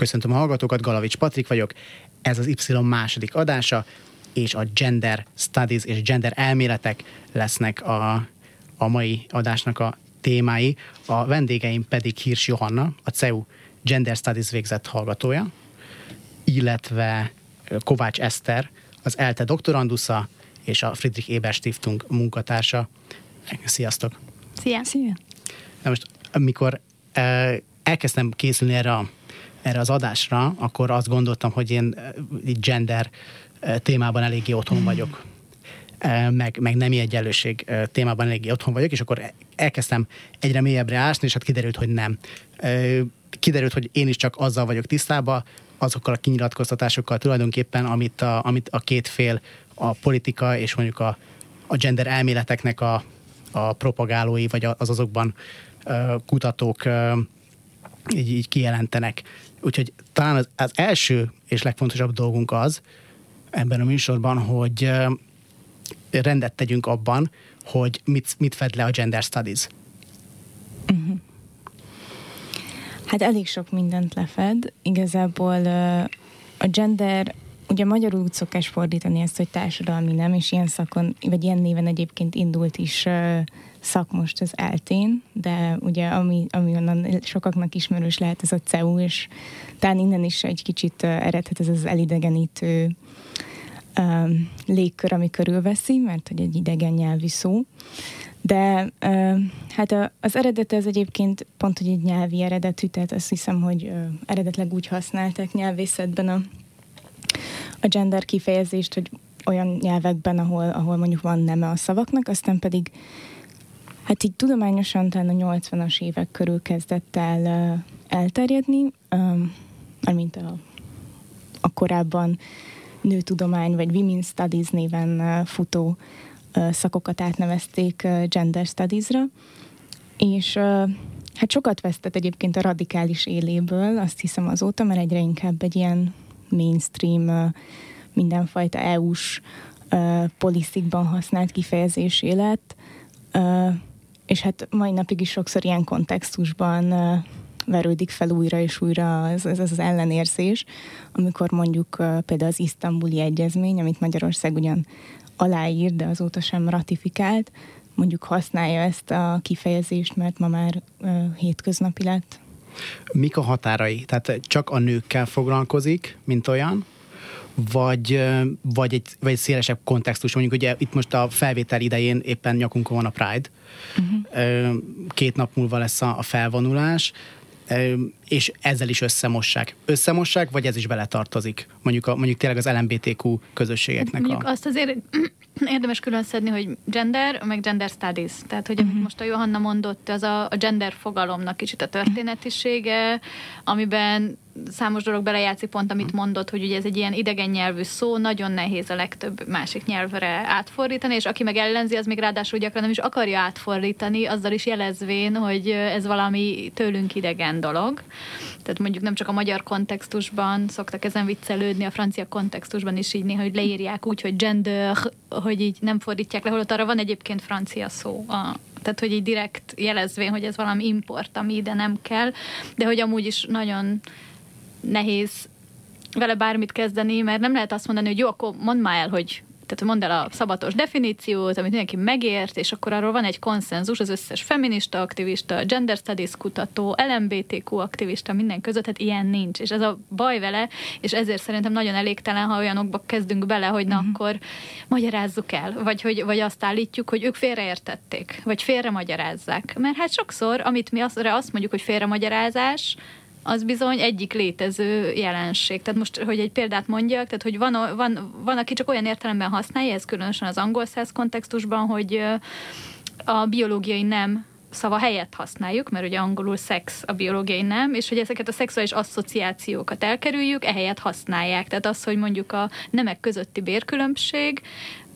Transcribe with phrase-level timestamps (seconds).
[0.00, 1.72] Köszöntöm a hallgatókat, Galavics Patrik vagyok.
[2.22, 3.84] Ez az Y második adása,
[4.32, 8.26] és a gender studies és gender elméletek lesznek a,
[8.76, 10.76] a mai adásnak a témái.
[11.06, 13.44] A vendégeim pedig Hirs Johanna, a CEU
[13.82, 15.46] Gender Studies végzett hallgatója,
[16.44, 17.32] illetve
[17.78, 18.70] Kovács Eszter,
[19.02, 20.28] az ELTE doktorandusza
[20.64, 22.88] és a Friedrich Eber Stiftung munkatársa.
[23.64, 24.18] Sziasztok!
[24.60, 24.84] Szia!
[24.84, 25.16] Szia!
[25.82, 26.80] Na most, amikor
[27.82, 29.08] elkezdtem készülni erre, a,
[29.62, 31.94] erre az adásra, akkor azt gondoltam, hogy én
[32.46, 33.10] így gender
[33.82, 35.24] témában eléggé otthon vagyok.
[36.30, 40.06] Meg, meg nemi egyenlőség témában eléggé otthon vagyok, és akkor elkezdtem
[40.38, 42.18] egyre mélyebbre ásni, és hát kiderült, hogy nem.
[43.38, 45.44] Kiderült, hogy én is csak azzal vagyok tisztában,
[45.78, 49.40] azokkal a kinyilatkoztatásokkal tulajdonképpen, amit a, amit a két fél,
[49.74, 51.18] a politika és mondjuk a,
[51.66, 53.04] a gender elméleteknek a,
[53.50, 55.34] a propagálói, vagy az azokban
[56.26, 56.82] kutatók
[58.14, 59.22] így, így kijelentenek.
[59.60, 62.80] Úgyhogy talán az, az első és legfontosabb dolgunk az
[63.50, 64.90] ebben a műsorban, hogy
[66.10, 67.30] rendet tegyünk abban,
[67.64, 69.66] hogy mit, mit fed le a gender studies.
[70.92, 71.16] Uh-huh.
[73.04, 74.72] Hát elég sok mindent lefed.
[74.82, 75.66] Igazából
[76.58, 77.34] a gender,
[77.68, 81.86] ugye magyarul úgy szokás fordítani ezt, hogy társadalmi nem, és ilyen szakon, vagy ilyen néven
[81.86, 83.06] egyébként indult is
[83.80, 88.98] szak most az eltén, de ugye ami, ami onnan sokaknak ismerős lehet ez a CEU,
[88.98, 89.28] és
[89.78, 92.96] talán innen is egy kicsit eredhet ez az elidegenítő
[93.98, 97.60] um, légkör, ami körülveszi, mert hogy egy idegen nyelvi szó.
[98.40, 99.38] De uh,
[99.70, 103.82] hát a, az eredete az egyébként pont, hogy egy nyelvi eredetű, tehát azt hiszem, hogy
[103.82, 106.40] uh, eredetleg úgy használták nyelvészetben a,
[107.80, 109.10] a gender kifejezést, hogy
[109.46, 112.90] olyan nyelvekben, ahol, ahol mondjuk van neme a szavaknak, aztán pedig
[114.10, 118.92] hát így tudományosan talán a 80-as évek körül kezdett el elterjedni,
[120.12, 120.56] mint a,
[121.60, 122.38] a korábban
[123.00, 125.96] nőtudomány vagy Women Studies néven futó
[126.70, 129.24] szakokat átnevezték gender studies-ra,
[130.18, 130.56] és
[131.34, 136.14] hát sokat vesztett egyébként a radikális éléből, azt hiszem azóta, mert egyre inkább egy ilyen
[136.48, 137.52] mainstream,
[138.12, 139.40] mindenfajta EU-s
[140.38, 142.74] poliszikban használt kifejezésé lett,
[144.30, 146.94] és hát mai napig is sokszor ilyen kontextusban
[147.66, 150.64] verődik fel újra és újra az, az, az ellenérzés,
[151.12, 151.96] amikor mondjuk
[152.26, 154.86] például az isztambuli egyezmény, amit Magyarország ugyan
[155.36, 157.52] aláír, de azóta sem ratifikált,
[157.94, 160.82] mondjuk használja ezt a kifejezést, mert ma már
[161.36, 162.38] hétköznapi lett?
[163.12, 164.04] Mik a határai?
[164.04, 166.84] Tehát csak a nőkkel foglalkozik, mint olyan?
[167.72, 168.22] Vagy,
[168.62, 170.34] vagy, egy, vagy egy szélesebb kontextus.
[170.34, 173.48] Mondjuk ugye itt most a felvétel idején éppen nyakunkon van a Pride.
[173.98, 174.74] Uh-huh.
[175.08, 177.12] Két nap múlva lesz a, a felvonulás
[178.30, 179.74] és ezzel is összemossák.
[179.84, 181.66] Összemossák, vagy ez is beletartozik?
[181.82, 184.50] Mondjuk, a, mondjuk tényleg az LMBTQ közösségeknek mondjuk a...
[184.50, 184.96] azt azért
[185.74, 188.32] érdemes külön szedni, hogy gender, meg gender studies.
[188.46, 189.02] Tehát, hogy uh-huh.
[189.02, 193.20] most a Johanna mondott, az a, a gender fogalomnak kicsit a történetisége,
[193.64, 194.38] amiben
[194.70, 198.52] számos dolog belejátszik pont, amit mondott, hogy ugye ez egy ilyen idegen nyelvű szó, nagyon
[198.52, 202.90] nehéz a legtöbb másik nyelvre átfordítani, és aki meg ellenzi, az még ráadásul gyakran nem
[202.90, 208.02] is akarja átfordítani, azzal is jelezvén, hogy ez valami tőlünk idegen dolog.
[208.62, 213.24] Tehát mondjuk nem csak a magyar kontextusban szoktak ezen viccelődni, a francia kontextusban is így
[213.24, 214.96] néha, hogy leírják úgy, hogy gender,
[215.28, 218.24] hogy így nem fordítják le, holott arra van egyébként francia szó.
[218.28, 222.32] A, tehát hogy így direkt jelezvén, hogy ez valami import, ami ide nem kell,
[222.76, 224.00] de hogy amúgy is nagyon
[224.80, 225.48] nehéz
[226.12, 229.42] vele bármit kezdeni, mert nem lehet azt mondani, hogy jó, akkor mondd már el, hogy
[229.74, 234.00] tehát mondd el a szabatos definíciót, amit mindenki megért, és akkor arról van egy konszenzus
[234.00, 239.60] az összes feminista aktivista, gender studies kutató, LMBTQ aktivista, minden között, hát ilyen nincs.
[239.60, 240.68] És ez a baj vele,
[241.00, 244.10] és ezért szerintem nagyon elégtelen, ha olyanokba kezdünk bele, hogy na uh-huh.
[244.12, 244.38] akkor
[244.88, 249.78] magyarázzuk el, vagy, hogy, vagy azt állítjuk, hogy ők félreértették, vagy félre magyarázzák.
[249.78, 252.96] Mert hát sokszor, amit mi azt, azt mondjuk, hogy félremagyarázás,
[253.42, 255.82] az bizony egyik létező jelenség.
[255.82, 259.48] Tehát most, hogy egy példát mondjak, tehát hogy van, van, van aki csak olyan értelemben
[259.48, 262.22] használja, ez különösen az angol száz kontextusban, hogy
[263.24, 268.18] a biológiai nem szava helyett használjuk, mert ugye angolul szex a biológiai nem, és hogy
[268.18, 271.68] ezeket a szexuális asszociációkat elkerüljük, ehelyett használják.
[271.68, 274.62] Tehát az, hogy mondjuk a nemek közötti bérkülönbség,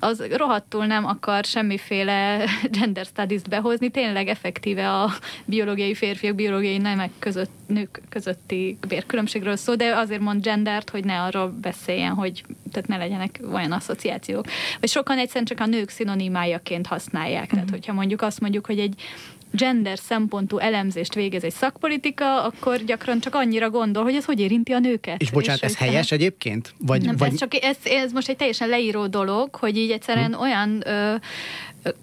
[0.05, 2.45] az rohadtul nem akar semmiféle
[2.79, 5.11] gender studies-t behozni, tényleg effektíve a
[5.45, 11.23] biológiai férfiak, biológiai nemek között, nők közötti bérkülönbségről szól, de azért mond gendert, hogy ne
[11.23, 14.47] arról beszéljen, hogy tehát ne legyenek olyan asszociációk.
[14.81, 17.51] Vagy sokan egyszerűen csak a nők szinonimájaként használják.
[17.51, 18.95] Tehát, hogyha mondjuk azt mondjuk, hogy egy
[19.57, 24.73] gender szempontú elemzést végez egy szakpolitika, akkor gyakran csak annyira gondol, hogy ez hogy érinti
[24.73, 25.21] a nőket.
[25.21, 26.75] És bocsánat, ez helyes egyébként?
[26.79, 27.33] Vagy, nem, vagy...
[27.33, 30.41] Ez, csak, ez, ez most egy teljesen leíró dolog, hogy így egyszerűen hmm.
[30.41, 31.15] olyan ö,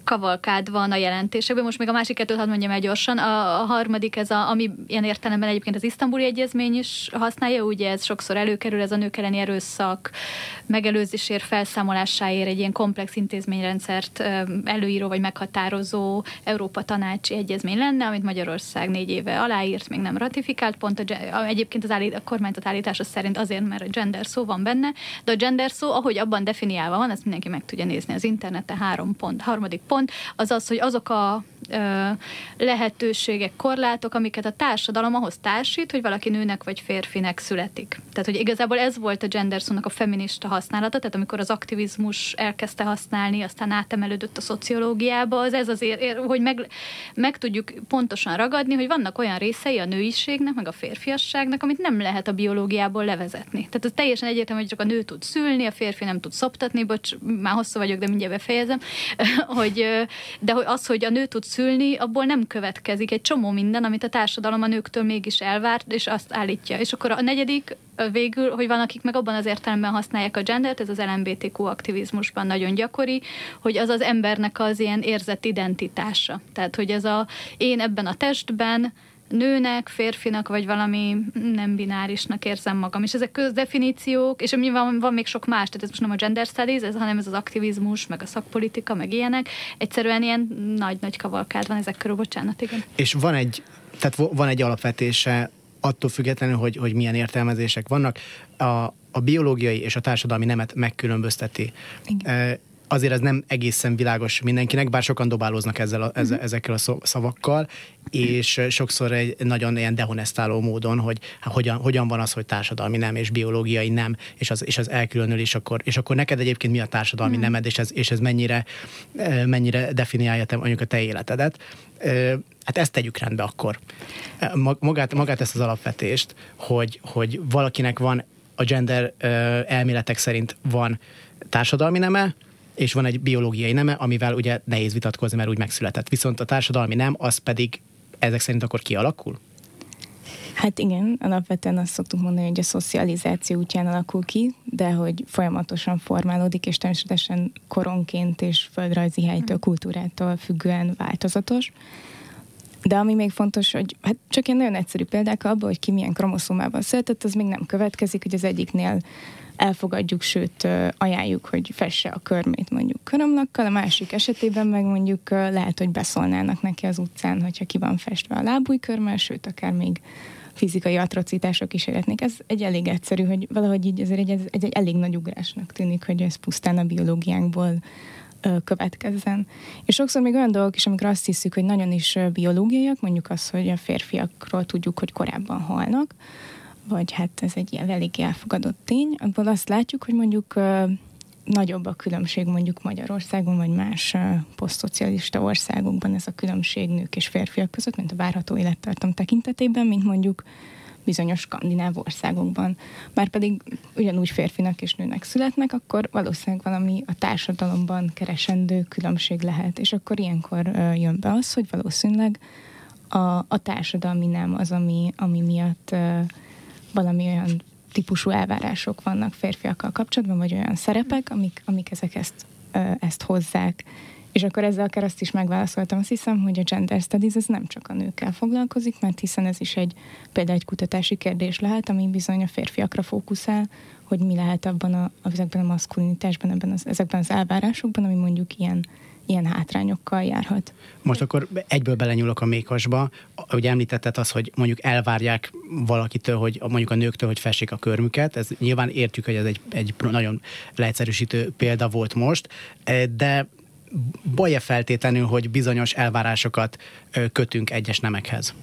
[0.04, 1.64] kavalkád van a jelentésekben.
[1.64, 3.18] Most még a másik kettőt hadd mondjam el gyorsan.
[3.18, 7.90] A, a harmadik, ez a, ami ilyen értelemben egyébként az isztambuli egyezmény is használja, ugye
[7.90, 10.12] ez sokszor előkerül, ez a nők elleni erőszak
[10.66, 14.24] megelőzésért, felszámolásáért egy ilyen komplex intézményrendszert
[14.64, 20.76] előíró vagy meghatározó Európa tanácsi egyezmény lenne, amit Magyarország négy éve aláírt, még nem ratifikált,
[20.76, 24.64] pont a, egyébként az állít, a kormányzat állítása szerint azért, mert a gender szó van
[24.64, 24.94] benne,
[25.24, 28.78] de a gender szó, ahogy abban definiálva van, ezt mindenki meg tudja nézni az interneten,
[28.78, 31.44] három pont, harmadik harmadik pont az az, hogy azok a
[32.58, 38.00] lehetőségek, korlátok, amiket a társadalom ahhoz társít, hogy valaki nőnek vagy férfinek születik.
[38.12, 42.34] Tehát, hogy igazából ez volt a gender szónak a feminista használata, tehát amikor az aktivizmus
[42.34, 46.68] elkezdte használni, aztán átemelődött a szociológiába, az ez azért, hogy meg,
[47.14, 52.02] meg tudjuk pontosan ragadni, hogy vannak olyan részei a nőiségnek, meg a férfiasságnak, amit nem
[52.02, 53.60] lehet a biológiából levezetni.
[53.60, 56.84] Tehát ez teljesen egyértelmű, hogy csak a nő tud szülni, a férfi nem tud szoptatni,
[56.84, 58.80] bocs, már hosszú vagyok, de mindjárt befejezem,
[59.60, 59.86] hogy,
[60.40, 61.60] de hogy az, hogy a nő tud szülni,
[62.00, 66.34] abból nem következik egy csomó minden, amit a társadalom a nőktől mégis elvárt, és azt
[66.34, 66.80] állítja.
[66.80, 67.78] És akkor a negyedik
[68.12, 72.48] végül, hogy van, akik meg abban az értelemben használják a gendert, ez az LMBTQ aktivizmusban
[72.48, 73.22] nagyon gyakori,
[73.60, 76.42] hogy az az embernek az ilyen érzett identitása.
[76.54, 77.28] Tehát, hogy ez a
[77.58, 78.94] én ebben a testben,
[79.32, 81.18] nőnek, férfinak, vagy valami
[81.54, 83.04] nem binárisnak érzem magam.
[83.04, 86.46] És ezek közdefiníciók, és van, van még sok más, tehát ez most nem a gender
[86.46, 89.50] studies, ez, hanem ez az aktivizmus, meg a szakpolitika, meg ilyenek.
[89.78, 90.48] Egyszerűen ilyen
[90.78, 92.84] nagy-nagy kavalkád van ezek körül, bocsánat, igen.
[92.96, 93.64] És van egy,
[94.00, 98.18] tehát van egy alapvetése attól függetlenül, hogy, hogy milyen értelmezések vannak,
[98.58, 98.64] a,
[99.12, 101.74] a biológiai és a társadalmi nemet megkülönbözteti.
[102.06, 102.60] Igen
[102.92, 106.46] azért ez nem egészen világos mindenkinek, bár sokan dobálóznak ezzel a, ezzel, mhm.
[106.46, 107.68] ezekkel a szavakkal,
[108.10, 113.16] és sokszor egy nagyon ilyen dehonestáló módon, hogy hogyan, hogyan van az, hogy társadalmi nem
[113.16, 116.80] és biológiai nem, és az, és az elkülönül, és akkor, és akkor neked egyébként mi
[116.80, 117.40] a társadalmi mm.
[117.40, 118.66] nemed, és ez, és ez mennyire,
[119.46, 121.60] mennyire definiálja te, mondjuk a te életedet.
[122.64, 123.80] Hát ezt tegyük rendbe akkor.
[124.80, 128.24] Magát, magát ezt az alapvetést, hogy, hogy valakinek van
[128.56, 129.14] a gender
[129.68, 131.00] elméletek szerint van
[131.50, 132.36] társadalmi neme,
[132.76, 136.10] és van egy biológiai neme, amivel ugye nehéz vitatkozni, mert úgy megszületett.
[136.10, 137.82] Viszont a társadalmi nem, az pedig
[138.20, 139.40] ezek szerint akkor kialakul?
[140.54, 145.98] Hát igen, alapvetően azt szoktuk mondani, hogy a szocializáció útján alakul ki, de hogy folyamatosan
[145.98, 151.72] formálódik, és természetesen koronként és földrajzi helytől, kultúrától függően változatos.
[152.84, 156.14] De ami még fontos, hogy hát csak ilyen nagyon egyszerű példák abban, hogy ki milyen
[156.14, 159.00] kromoszómában született, az még nem következik, hogy az egyiknél
[159.62, 160.68] elfogadjuk, sőt
[160.98, 166.62] ajánljuk, hogy fesse a körmét mondjuk körömlakkal, a másik esetében meg mondjuk lehet, hogy beszólnának
[166.62, 170.02] neki az utcán, hogyha ki van festve a lábújkörmel, sőt akár még
[170.54, 172.22] fizikai atrocitások is életnék.
[172.22, 176.06] Ez egy elég egyszerű, hogy valahogy így ezért egy, egy, egy elég nagy ugrásnak tűnik,
[176.06, 177.74] hogy ez pusztán a biológiánkból
[178.64, 179.48] következzen.
[179.86, 183.50] És sokszor még olyan dolgok is, amikor azt hiszük, hogy nagyon is biológiaiak, mondjuk az,
[183.50, 186.16] hogy a férfiakról tudjuk, hogy korábban halnak,
[186.84, 190.54] vagy hát ez egy ilyen elég elfogadott tény, abból azt látjuk, hogy mondjuk
[191.44, 194.16] nagyobb a különbség mondjuk Magyarországon, vagy más
[194.56, 200.04] posztszocialista országokban ez a különbség nők és férfiak között, mint a várható élettartam tekintetében, mint
[200.04, 200.44] mondjuk
[201.04, 202.78] bizonyos skandináv országokban.
[203.14, 203.62] Már pedig
[203.96, 209.80] ugyanúgy férfinak és nőnek születnek, akkor valószínűleg valami a társadalomban keresendő különbség lehet.
[209.80, 212.40] És akkor ilyenkor jön be az, hogy valószínűleg
[213.08, 215.96] a, a társadalmi nem az, ami, ami miatt
[216.94, 222.46] valami olyan típusú elvárások vannak férfiakkal kapcsolatban, vagy olyan szerepek, amik, amik ezek ezt,
[223.00, 223.84] ezt hozzák.
[224.32, 227.68] És akkor ezzel akár azt is megválaszoltam, azt hiszem, hogy a gender studies ez nem
[227.68, 229.94] csak a nőkkel foglalkozik, mert hiszen ez is egy
[230.32, 233.70] például egy kutatási kérdés lehet, ami bizony a férfiakra fókuszál,
[234.04, 238.58] hogy mi lehet abban a, ezekben a maszkulinitásban, ebben az, ezekben az elvárásokban, ami mondjuk
[238.58, 238.86] ilyen
[239.32, 240.74] ilyen hátrányokkal járhat.
[241.02, 243.10] Most akkor egyből belenyúlok a mékosba.
[243.52, 248.36] Ugye említetted az, hogy mondjuk elvárják valakitől, hogy mondjuk a nőktől, hogy fessék a körmüket.
[248.36, 250.42] Ez nyilván értjük, hogy ez egy, egy nagyon
[250.76, 252.50] leegyszerűsítő példa volt most,
[253.16, 253.48] de
[254.36, 256.78] baj-e feltétlenül, hogy bizonyos elvárásokat
[257.32, 258.54] kötünk egyes nemekhez?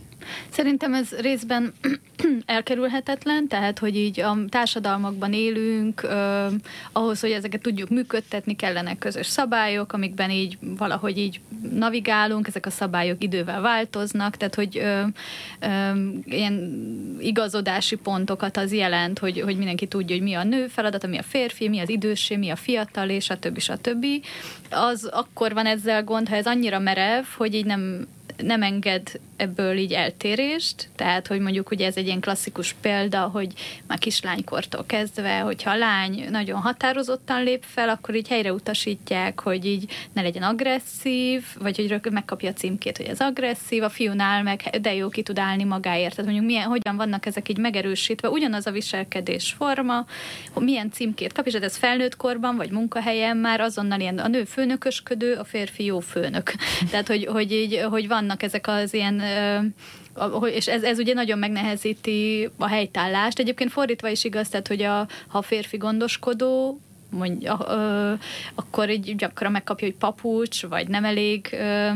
[0.49, 1.73] Szerintem ez részben
[2.47, 6.47] elkerülhetetlen, tehát hogy így a társadalmakban élünk, ö,
[6.93, 11.41] ahhoz, hogy ezeket tudjuk működtetni, kellenek közös szabályok, amikben így valahogy így
[11.73, 15.03] navigálunk, ezek a szabályok idővel változnak, tehát hogy ö,
[15.61, 15.67] ö,
[16.25, 16.77] ilyen
[17.21, 21.23] igazodási pontokat az jelent, hogy, hogy mindenki tudja, hogy mi a nő feladata, mi a
[21.23, 24.23] férfi, mi az idősé, mi a fiatal, és a többi, a többi.
[24.71, 28.07] Az akkor van ezzel gond, ha ez annyira merev, hogy így nem
[28.37, 33.53] nem enged ebből így eltérést, tehát hogy mondjuk ugye ez egy ilyen klasszikus példa, hogy
[33.87, 39.67] már kislánykortól kezdve, hogyha a lány nagyon határozottan lép fel, akkor így helyre utasítják, hogy
[39.67, 44.79] így ne legyen agresszív, vagy hogy megkapja a címkét, hogy ez agresszív, a fiúnál meg
[44.81, 46.11] de jó ki tud állni magáért.
[46.15, 50.07] Tehát mondjuk milyen, hogyan vannak ezek így megerősítve, ugyanaz a viselkedés forma,
[50.55, 55.35] milyen címkét kap, és ez felnőtt korban, vagy munkahelyen már azonnal ilyen a nő főnökösködő,
[55.35, 56.53] a férfi jó főnök.
[56.91, 59.23] Tehát, hogy, hogy, így, hogy vannak ezek az ilyen
[60.51, 63.39] és ez, ez ugye nagyon megnehezíti a helytállást.
[63.39, 68.13] Egyébként fordítva is igaz, tehát, hogy a, ha a férfi gondoskodó, mondja, ö,
[68.55, 71.91] akkor így gyakran megkapja, hogy papucs, vagy nem elég ö,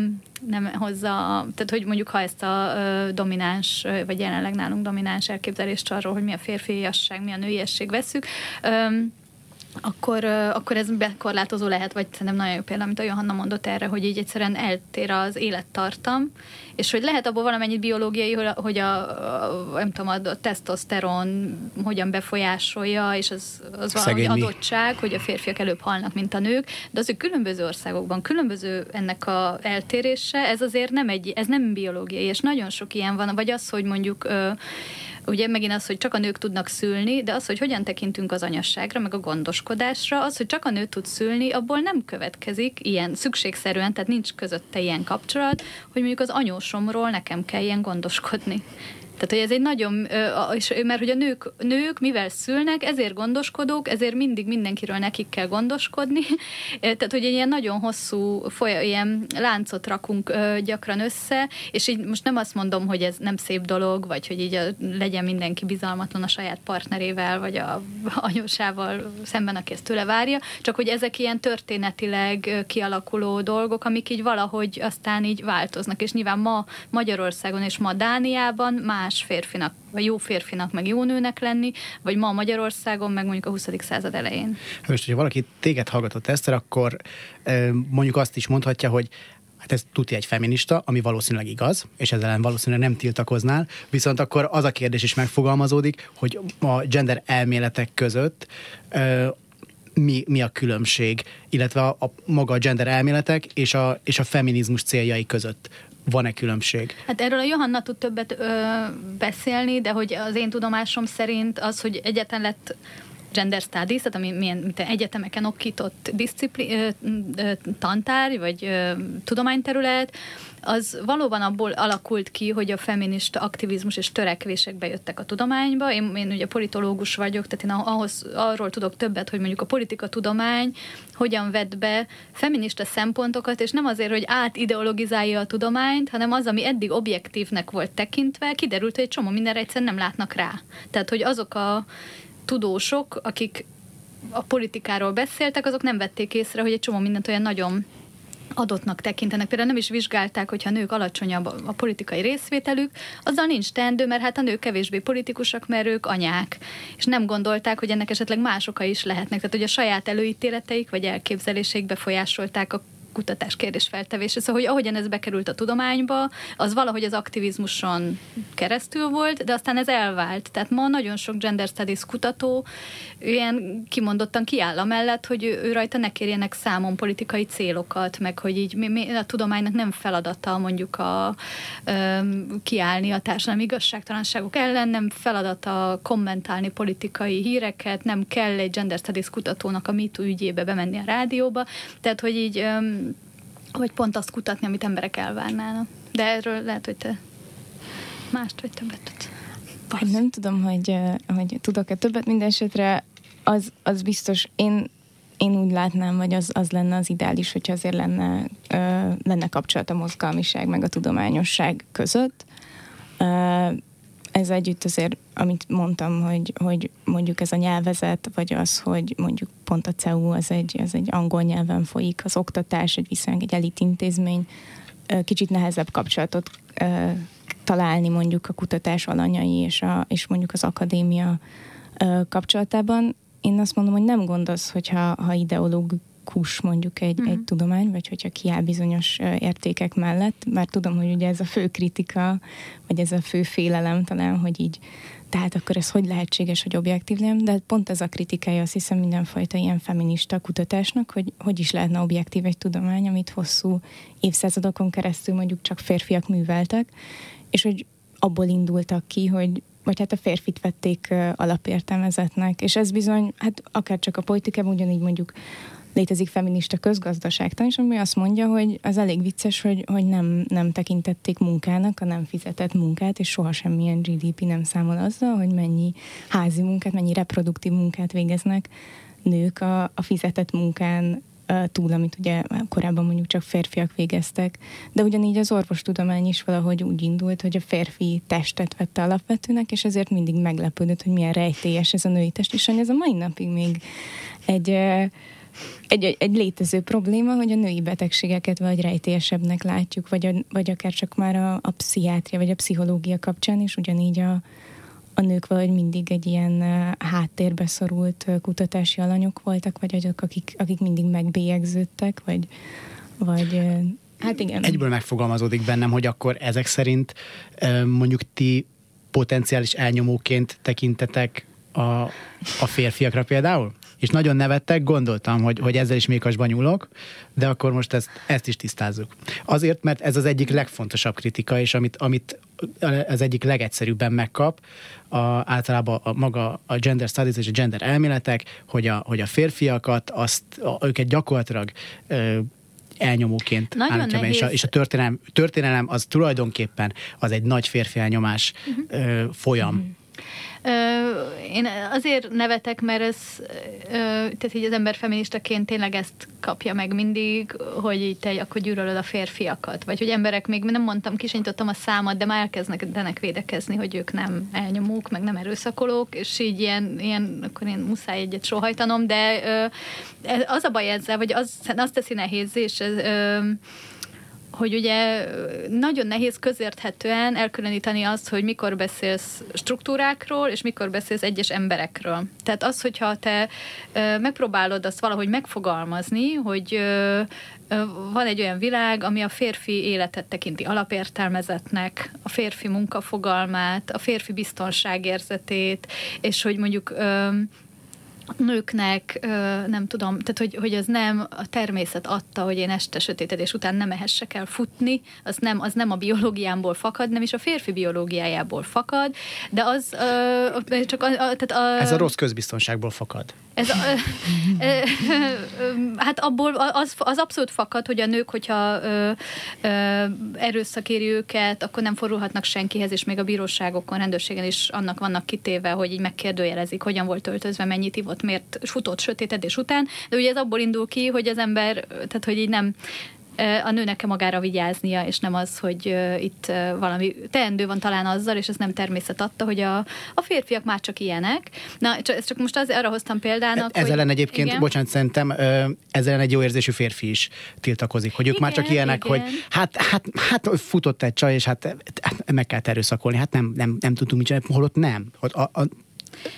[0.46, 1.08] nem hozza,
[1.54, 6.24] tehát hogy mondjuk ha ezt a ö, domináns, vagy jelenleg nálunk domináns elképzelést arról, hogy
[6.24, 8.26] mi a férfiasság, mi a nőiesség veszük,
[8.62, 8.86] ö,
[9.80, 13.86] akkor, akkor ez bekorlátozó lehet, vagy szerintem nagyon jó példa, amit a Johanna mondott erre,
[13.86, 16.32] hogy így egyszerűen eltér az élettartam,
[16.74, 18.94] és hogy lehet abból valamennyit biológiai, hogy a,
[19.72, 25.58] a nem tudom, a tesztoszteron hogyan befolyásolja, és az, az valami adottság, hogy a férfiak
[25.58, 30.60] előbb halnak, mint a nők, de az, hogy különböző országokban különböző ennek a eltérése, ez
[30.60, 34.26] azért nem egy, ez nem biológiai, és nagyon sok ilyen van, vagy az, hogy mondjuk
[35.26, 38.42] ugye megint az, hogy csak a nők tudnak szülni, de az, hogy hogyan tekintünk az
[38.42, 43.14] anyasságra, meg a gondoskodásra, az, hogy csak a nő tud szülni, abból nem következik ilyen
[43.14, 48.62] szükségszerűen, tehát nincs közötte ilyen kapcsolat, hogy mondjuk az anyósomról nekem kell ilyen gondoskodni.
[49.14, 50.08] Tehát, hogy ez egy nagyon,
[50.54, 55.46] és, mert hogy a nők, nők mivel szülnek, ezért gondoskodók, ezért mindig mindenkiről nekik kell
[55.46, 56.20] gondoskodni.
[56.80, 60.32] Tehát, hogy egy ilyen nagyon hosszú folya, ilyen láncot rakunk
[60.64, 64.40] gyakran össze, és így most nem azt mondom, hogy ez nem szép dolog, vagy hogy
[64.40, 67.82] így legyen mindenki bizalmatlan a saját partnerével, vagy a
[68.14, 74.22] anyósával szemben, aki ezt tőle várja, csak hogy ezek ilyen történetileg kialakuló dolgok, amik így
[74.22, 80.04] valahogy aztán így változnak, és nyilván ma Magyarországon és ma Dániában más más férfinak, vagy
[80.04, 83.68] jó férfinak, meg jó nőnek lenni, vagy ma Magyarországon, meg mondjuk a 20.
[83.78, 84.56] század elején.
[84.88, 86.96] Most, hogyha valaki téged hallgatott Eszter, akkor
[87.90, 89.08] mondjuk azt is mondhatja, hogy
[89.58, 94.20] hát ez tuti egy feminista, ami valószínűleg igaz, és ezzel ellen valószínűleg nem tiltakoznál, viszont
[94.20, 98.46] akkor az a kérdés is megfogalmazódik, hogy a gender elméletek között
[99.94, 104.24] mi, mi a különbség, illetve a, a maga a gender elméletek és a, és a
[104.24, 105.68] feminizmus céljai között
[106.04, 106.94] van-e különbség?
[107.06, 108.44] Hát erről a Johanna tud többet ö,
[109.18, 112.76] beszélni, de hogy az én tudomásom szerint az, hogy egyetlen lett
[113.32, 116.10] gender studies, tehát ami milyen mint egyetemeken okított
[116.56, 118.70] ö, tantárgy, vagy
[119.24, 120.16] tudományterület,
[120.64, 125.92] az valóban abból alakult ki, hogy a feminista aktivizmus és törekvések bejöttek a tudományba.
[125.92, 130.06] Én, én ugye politológus vagyok, tehát én ahhoz, arról tudok többet, hogy mondjuk a politika
[130.08, 130.74] tudomány
[131.14, 136.66] hogyan vett be feminista szempontokat, és nem azért, hogy átideologizálja a tudományt, hanem az, ami
[136.66, 140.60] eddig objektívnek volt tekintve, kiderült, hogy egy csomó mindenre egyszerűen nem látnak rá.
[140.90, 141.84] Tehát, hogy azok a
[142.44, 143.64] tudósok, akik
[144.30, 147.84] a politikáról beszéltek, azok nem vették észre, hogy egy csomó mindent olyan nagyon
[148.54, 149.46] adottnak tekintenek.
[149.46, 152.90] Például nem is vizsgálták, hogyha a nők alacsonyabb a politikai részvételük,
[153.22, 156.58] azzal nincs teendő, mert hát a nők kevésbé politikusak, mert ők anyák.
[156.96, 159.40] És nem gondolták, hogy ennek esetleg más okai is lehetnek.
[159.40, 162.82] Tehát, hogy a saját előítéleteik vagy elképzeléseik befolyásolták a
[163.12, 164.40] kutatás kérdésfeltevése.
[164.40, 168.18] Szóval, hogy ahogyan ez bekerült a tudományba, az valahogy az aktivizmuson
[168.54, 170.50] keresztül volt, de aztán ez elvált.
[170.52, 172.64] Tehát ma nagyon sok gender studies kutató
[173.18, 178.38] ilyen kimondottan kiáll a mellett, hogy ő, ő rajta ne kérjenek számon politikai célokat, meg
[178.38, 181.34] hogy így mi, mi, a tudománynak nem feladata mondjuk a,
[181.84, 182.18] ö,
[182.62, 189.30] kiállni a társadalmi igazságtalanságok ellen, nem feladata kommentálni politikai híreket, nem kell egy gender studies
[189.30, 191.64] kutatónak a MeToo ügyébe bemenni a rádióba.
[192.00, 192.78] Tehát, hogy így ö,
[193.72, 195.86] hogy pont azt kutatni, amit emberek elvárnának.
[196.12, 197.18] De erről lehet, hogy te
[198.30, 199.28] mást vagy többet tudsz.
[199.88, 200.98] Vagy nem tudom, hogy,
[201.36, 203.04] hogy tudok-e többet, minden esetre
[203.44, 204.90] az, az biztos, én,
[205.36, 208.46] én úgy látnám, hogy az, az lenne az ideális, hogyha azért lenne,
[209.22, 212.44] lenne kapcsolat a mozgalmiság meg a tudományosság között.
[214.32, 219.50] Ez együtt azért, amit mondtam, hogy, hogy mondjuk ez a nyelvezet, vagy az, hogy mondjuk
[219.64, 223.54] pont a CEU az egy, az egy angol nyelven folyik, az oktatás egy viszonylag egy
[223.54, 224.46] elit intézmény,
[225.24, 226.50] kicsit nehezebb kapcsolatot
[227.64, 231.38] találni mondjuk a kutatás alanyai és, a, és mondjuk az akadémia
[232.28, 233.16] kapcsolatában.
[233.40, 235.32] Én azt mondom, hogy nem gond az, hogyha ha
[236.22, 237.34] ideológus mondjuk egy, uh-huh.
[237.34, 241.68] egy tudomány, vagy hogyha kiáll bizonyos értékek mellett, mert tudom, hogy ugye ez a fő
[241.68, 242.40] kritika,
[242.86, 244.78] vagy ez a fő félelem talán, hogy így
[245.28, 248.98] tehát akkor ez hogy lehetséges, hogy objektív nem, de pont ez a kritikája azt hiszem
[248.98, 253.80] mindenfajta ilyen feminista kutatásnak, hogy hogy is lehetne objektív egy tudomány, amit hosszú
[254.20, 256.88] évszázadokon keresztül mondjuk csak férfiak műveltek,
[257.50, 257.86] és hogy
[258.18, 263.98] abból indultak ki, hogy vagy hát a férfit vették alapértelmezetnek, és ez bizony, hát akár
[263.98, 265.32] csak a politikában ugyanígy mondjuk
[265.92, 270.72] létezik feminista közgazdaságtan is, ami azt mondja, hogy az elég vicces, hogy, hogy nem, nem
[270.72, 275.92] tekintették munkának a nem fizetett munkát, és soha semmilyen GDP nem számol azzal, hogy mennyi
[276.28, 278.68] házi munkát, mennyi reproduktív munkát végeznek
[279.22, 281.22] nők a, a fizetett munkán
[281.72, 284.58] túl, amit ugye korábban mondjuk csak férfiak végeztek.
[284.92, 289.84] De ugyanígy az orvostudomány is valahogy úgy indult, hogy a férfi testet vette alapvetőnek, és
[289.84, 293.48] ezért mindig meglepődött, hogy milyen rejtélyes ez a női test, és ez a mai napig
[293.48, 293.82] még
[294.46, 294.78] egy,
[295.88, 300.92] egy, egy létező probléma, hogy a női betegségeket vagy rejtélyesebbnek látjuk, vagy, a, vagy akár
[300.92, 304.42] csak már a, a pszichiátria, vagy a pszichológia kapcsán is ugyanígy a,
[305.14, 306.62] a nők valahogy mindig egy ilyen
[306.98, 312.48] háttérbe szorult kutatási alanyok voltak, vagy azok, akik, akik mindig megbélyegződtek, vagy,
[313.18, 313.60] vagy
[314.18, 314.64] hát igen.
[314.64, 317.14] Egyből megfogalmazódik bennem, hogy akkor ezek szerint
[317.86, 318.66] mondjuk ti
[319.10, 321.80] potenciális elnyomóként tekintetek a,
[322.60, 323.72] a férfiakra például?
[324.02, 326.88] És nagyon nevettek, gondoltam, hogy, hogy ezzel is mékasban nyúlok,
[327.34, 329.16] de akkor most ezt, ezt is tisztázzuk.
[329.44, 332.38] Azért, mert ez az egyik legfontosabb kritika, és amit, amit
[333.08, 334.60] az egyik legegyszerűbben megkap,
[335.08, 339.26] a, általában a, maga a gender studies és a gender elméletek, hogy a, hogy a
[339.26, 341.72] férfiakat, azt, a, őket gyakorlatilag
[342.06, 342.38] ö,
[342.98, 347.98] elnyomóként állítja be, és a, és a történelem, történelem az tulajdonképpen az egy nagy férfi
[347.98, 349.06] elnyomás uh-huh.
[349.06, 349.74] ö, folyam.
[349.74, 350.00] Uh-huh
[351.52, 353.16] én azért nevetek, mert ez,
[353.90, 358.96] tehát így az ember feministaként tényleg ezt kapja meg mindig, hogy így te akkor gyűlölöd
[358.96, 363.76] a férfiakat, vagy hogy emberek még nem mondtam, kisanyítottam a számat, de már elkezdenek védekezni,
[363.76, 368.44] hogy ők nem elnyomók, meg nem erőszakolók, és így ilyen, ilyen akkor én muszáj egyet
[368.44, 369.42] sohajtanom, de
[370.46, 372.92] az a baj ezzel, vagy az, azt teszi nehéz, és ez,
[374.62, 375.26] hogy ugye
[375.68, 382.22] nagyon nehéz közérthetően elkülöníteni azt, hogy mikor beszélsz struktúrákról, és mikor beszélsz egyes emberekről.
[382.44, 383.48] Tehát az, hogyha te
[384.18, 386.80] megpróbálod azt valahogy megfogalmazni, hogy
[388.12, 394.32] van egy olyan világ, ami a férfi életet tekinti alapértelmezetnek, a férfi munkafogalmát, a férfi
[394.32, 396.94] biztonságérzetét, és hogy mondjuk
[398.38, 399.18] nőknek,
[399.66, 403.74] nem tudom, tehát hogy, hogy az nem a természet adta, hogy én este sötétedés után
[403.74, 407.72] nem ehessek el futni, az nem, az nem a biológiámból fakad, nem is a férfi
[407.72, 409.14] biológiájából fakad,
[409.50, 409.96] de az
[410.86, 413.34] csak a, a, tehát a, Ez a rossz közbiztonságból fakad.
[413.54, 413.74] Ez a,
[415.96, 419.10] hát abból az, az abszolút fakad, hogy a nők, hogyha ö,
[419.60, 425.00] ö, erőszak éri őket, akkor nem fordulhatnak senkihez, és még a bíróságokon, rendőrségen is annak
[425.00, 430.16] vannak kitéve, hogy így megkérdőjelezik, hogyan volt öltözve, mennyit ivott, miért futott sötétedés után, de
[430.16, 432.74] ugye ez abból indul ki, hogy az ember, tehát hogy így nem
[433.64, 436.46] a nőnek magára vigyáznia, és nem az, hogy itt
[436.78, 439.76] valami teendő van talán azzal, és ez nem természet adta, hogy a,
[440.14, 441.50] a férfiak már csak ilyenek.
[441.78, 444.60] Na, ezt csak most az, arra hoztam példának, Ez ellen egyébként, igen?
[444.60, 445.34] bocsánat, szerintem
[445.90, 447.28] ezzel egy jó érzésű férfi is
[447.60, 449.20] tiltakozik, hogy ők igen, már csak ilyenek, igen.
[449.20, 453.52] hogy hát, hát, hát futott egy csaj, és hát, hát meg kell erőszakolni, hát nem,
[453.56, 455.06] nem, nem tudtunk mit csinálni, holott nem.
[455.20, 455.66] A, a,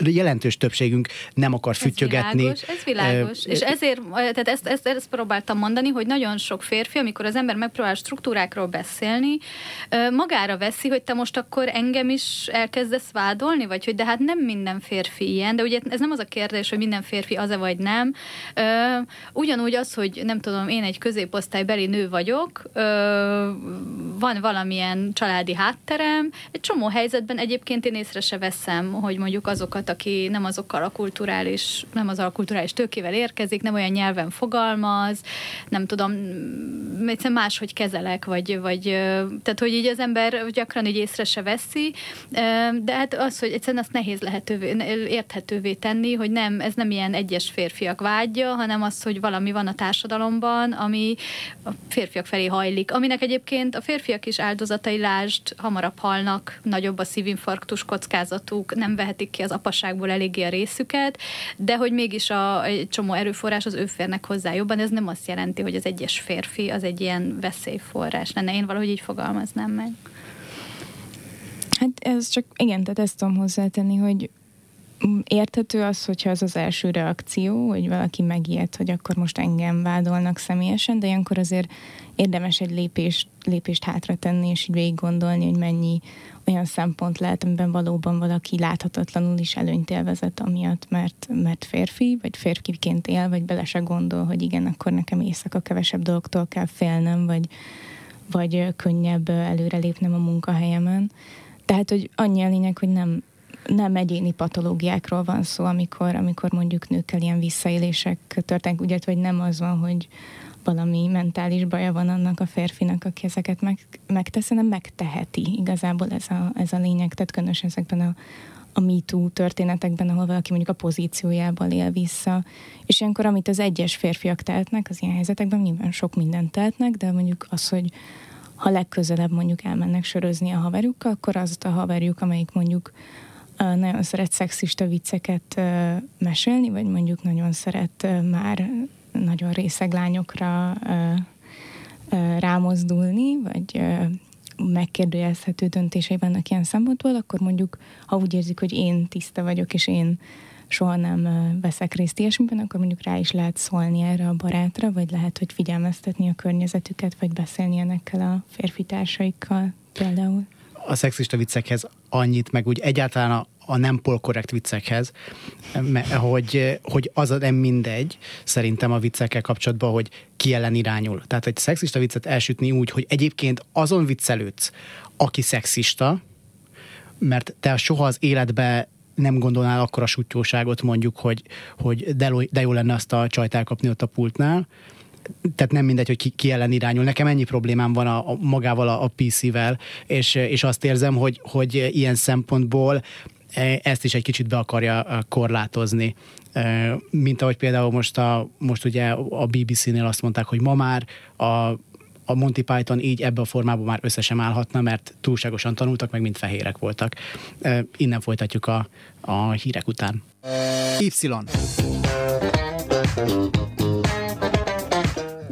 [0.05, 2.49] jelentős többségünk nem akar füttyögetni.
[2.49, 3.45] Ez világos, ez világos.
[3.45, 7.37] Uh, és ezért, tehát ezt, ezt, ezt próbáltam mondani, hogy nagyon sok férfi, amikor az
[7.37, 9.39] ember megpróbál struktúrákról beszélni,
[10.11, 14.39] magára veszi, hogy te most akkor engem is elkezdesz vádolni, vagy hogy de hát nem
[14.39, 17.77] minden férfi ilyen, de ugye ez nem az a kérdés, hogy minden férfi az-e vagy
[17.77, 18.15] nem.
[19.33, 22.63] Ugyanúgy az, hogy nem tudom, én egy középosztálybeli nő vagyok,
[24.19, 29.61] van valamilyen családi hátterem, egy csomó helyzetben egyébként én észre se veszem, hogy mondjuk az
[29.75, 34.31] azokat, aki nem azokkal a kulturális, nem az a kulturális tőkével érkezik, nem olyan nyelven
[34.31, 35.21] fogalmaz,
[35.69, 36.13] nem tudom,
[37.07, 38.83] egyszerűen máshogy kezelek, vagy, vagy
[39.43, 41.95] tehát, hogy így az ember gyakran így észre se veszi,
[42.83, 44.77] de hát az, hogy egyszerűen azt nehéz lehetővé,
[45.09, 49.67] érthetővé tenni, hogy nem, ez nem ilyen egyes férfiak vágya, hanem az, hogy valami van
[49.67, 51.15] a társadalomban, ami
[51.65, 57.05] a férfiak felé hajlik, aminek egyébként a férfiak is áldozatai, lásd, hamarabb halnak, nagyobb a
[57.05, 61.19] szívinfarktus kockázatuk, nem vehetik ki az apaságból eléggé a részüket,
[61.57, 65.29] de hogy mégis a, egy csomó erőforrás az ő férnek hozzá jobban, ez nem azt
[65.29, 68.55] jelenti, hogy az egyes férfi az egy ilyen veszélyforrás lenne.
[68.55, 69.93] Én valahogy így fogalmaznám meg.
[71.81, 74.31] Hát ez csak, igen, tehát ezt tudom hozzátenni, hogy
[75.25, 80.39] érthető az, hogyha az az első reakció, hogy valaki megijed, hogy akkor most engem vádolnak
[80.39, 81.73] személyesen, de ilyenkor azért
[82.15, 86.01] érdemes egy lépést, lépést hátra tenni, és így végig gondolni, hogy mennyi
[86.47, 92.37] olyan szempont lehet, amiben valóban valaki láthatatlanul is előnyt élvezett, amiatt, mert, mert férfi, vagy
[92.37, 97.27] férfiként él, vagy bele se gondol, hogy igen, akkor nekem éjszaka kevesebb dologtól kell félnem,
[97.27, 97.49] vagy,
[98.31, 101.11] vagy könnyebb előrelépnem a munkahelyemen.
[101.65, 103.23] Tehát, hogy annyi a lényeg, hogy nem,
[103.67, 109.41] nem egyéni patológiákról van szó, amikor, amikor mondjuk nőkkel ilyen visszaélések történnek, ugye, vagy nem
[109.41, 110.09] az van, hogy
[110.65, 115.57] valami mentális baja van annak a férfinak, aki ezeket meg, megteszi, hanem megteheti.
[115.59, 118.15] Igazából ez a, ez a lényeg, tehát különösen ezekben a,
[118.73, 122.45] a MeToo történetekben, ahol valaki mondjuk a pozíciójában él vissza.
[122.87, 127.13] És ilyenkor, amit az egyes férfiak tehetnek, az ilyen helyzetekben nyilván sok mindent tehetnek, de
[127.13, 127.91] mondjuk az, hogy
[128.55, 132.93] ha legközelebb mondjuk elmennek sörözni a haverjukkal, akkor az a haverjuk, amelyik mondjuk
[133.57, 135.61] nagyon szeret szexista vicceket
[136.19, 138.71] mesélni, vagy mondjuk nagyon szeret már
[139.13, 140.77] nagyon részeg lányokra
[142.39, 143.83] rámozdulni, vagy
[144.57, 149.87] megkérdőjelezhető döntései vannak ilyen szempontból, akkor mondjuk, ha úgy érzik, hogy én tiszta vagyok, és
[149.87, 150.19] én
[150.67, 151.29] soha nem
[151.61, 155.53] veszek részt ilyesmiben, akkor mondjuk rá is lehet szólni erre a barátra, vagy lehet, hogy
[155.53, 160.47] figyelmeztetni a környezetüket, vagy beszélni enekkel a férfi társaikkal például.
[160.87, 165.13] A szexista viccekhez annyit, meg úgy egyáltalán a, a nem polkorrekt viccekhez,
[166.11, 171.23] hogy, hogy az nem mindegy, szerintem a viccekkel kapcsolatban, hogy ki ellen irányul.
[171.27, 174.73] Tehát egy szexista viccet elsütni úgy, hogy egyébként azon viccelődsz,
[175.17, 176.23] aki szexista,
[177.19, 181.43] mert te soha az életbe nem gondolnál akkor a sutyóságot mondjuk, hogy,
[181.79, 184.67] hogy de, de jó lenne azt a csajt elkapni ott a pultnál,
[185.55, 187.05] tehát nem mindegy, hogy ki, ki ellen irányul.
[187.05, 191.41] Nekem ennyi problémám van a, a magával, a, a PC-vel, és, és azt érzem, hogy,
[191.43, 193.03] hogy ilyen szempontból
[193.55, 196.15] e, ezt is egy kicsit be akarja korlátozni.
[196.53, 201.07] E, mint ahogy például most, a, most ugye a BBC-nél azt mondták, hogy ma már
[201.37, 201.79] a
[202.27, 206.21] a Monty Python így ebbe a formában már össze sem állhatna, mert túlságosan tanultak, meg
[206.21, 207.15] mind fehérek voltak.
[207.61, 208.89] E, innen folytatjuk a,
[209.21, 210.23] a hírek után.
[211.01, 211.11] Y.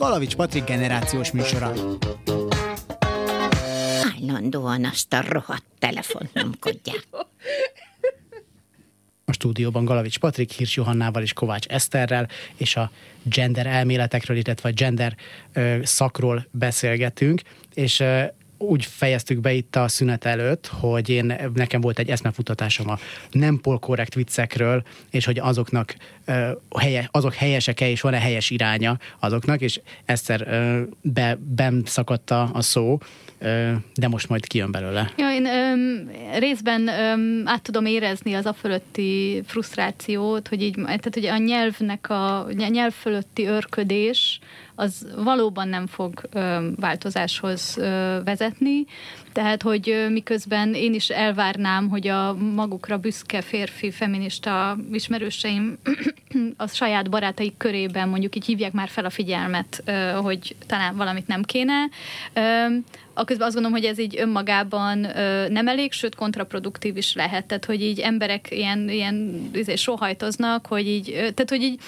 [0.03, 1.73] Galavics Patrik generációs műsora.
[4.19, 7.07] Állandóan azt a rohadt telefont nyomkodják.
[9.25, 12.91] A stúdióban Galavics Patrik, Hirs Johannával és Kovács Eszterrel, és a
[13.23, 15.17] gender elméletekről, illetve a gender
[15.53, 17.43] ö, szakról beszélgetünk,
[17.75, 18.23] és ö,
[18.63, 22.99] úgy fejeztük be itt a szünet előtt, hogy én, nekem volt egy eszmefutatásom a
[23.31, 25.95] nem polkorrekt viccekről, és hogy azoknak
[26.79, 30.47] helye, azok helyesek-e, és van-e helyes iránya azoknak, és egyszer
[31.03, 32.99] be, bem szakadt a, szó,
[33.95, 35.13] de most majd kijön belőle.
[35.17, 41.15] Ja, én öm, részben öm, át tudom érezni az a fölötti frusztrációt, hogy így, tehát
[41.15, 44.41] hogy a nyelvnek a, a nyelv fölötti örködés,
[44.75, 48.52] az valóban nem fog ö, változáshoz ö, vezetni.
[49.33, 55.79] Tehát, hogy miközben én is elvárnám, hogy a magukra büszke férfi, feminista ismerőseim
[56.57, 59.83] a saját barátaik körében mondjuk így hívják már fel a figyelmet,
[60.23, 61.89] hogy talán valamit nem kéne.
[63.15, 67.45] Aközben azt gondolom, hogy ez így önmagában ö, nem elég, sőt kontraproduktív is lehet.
[67.45, 71.81] Tehát, hogy így emberek ilyen, ilyen izé, sohajtoznak, hogy így, ö, tehát, hogy így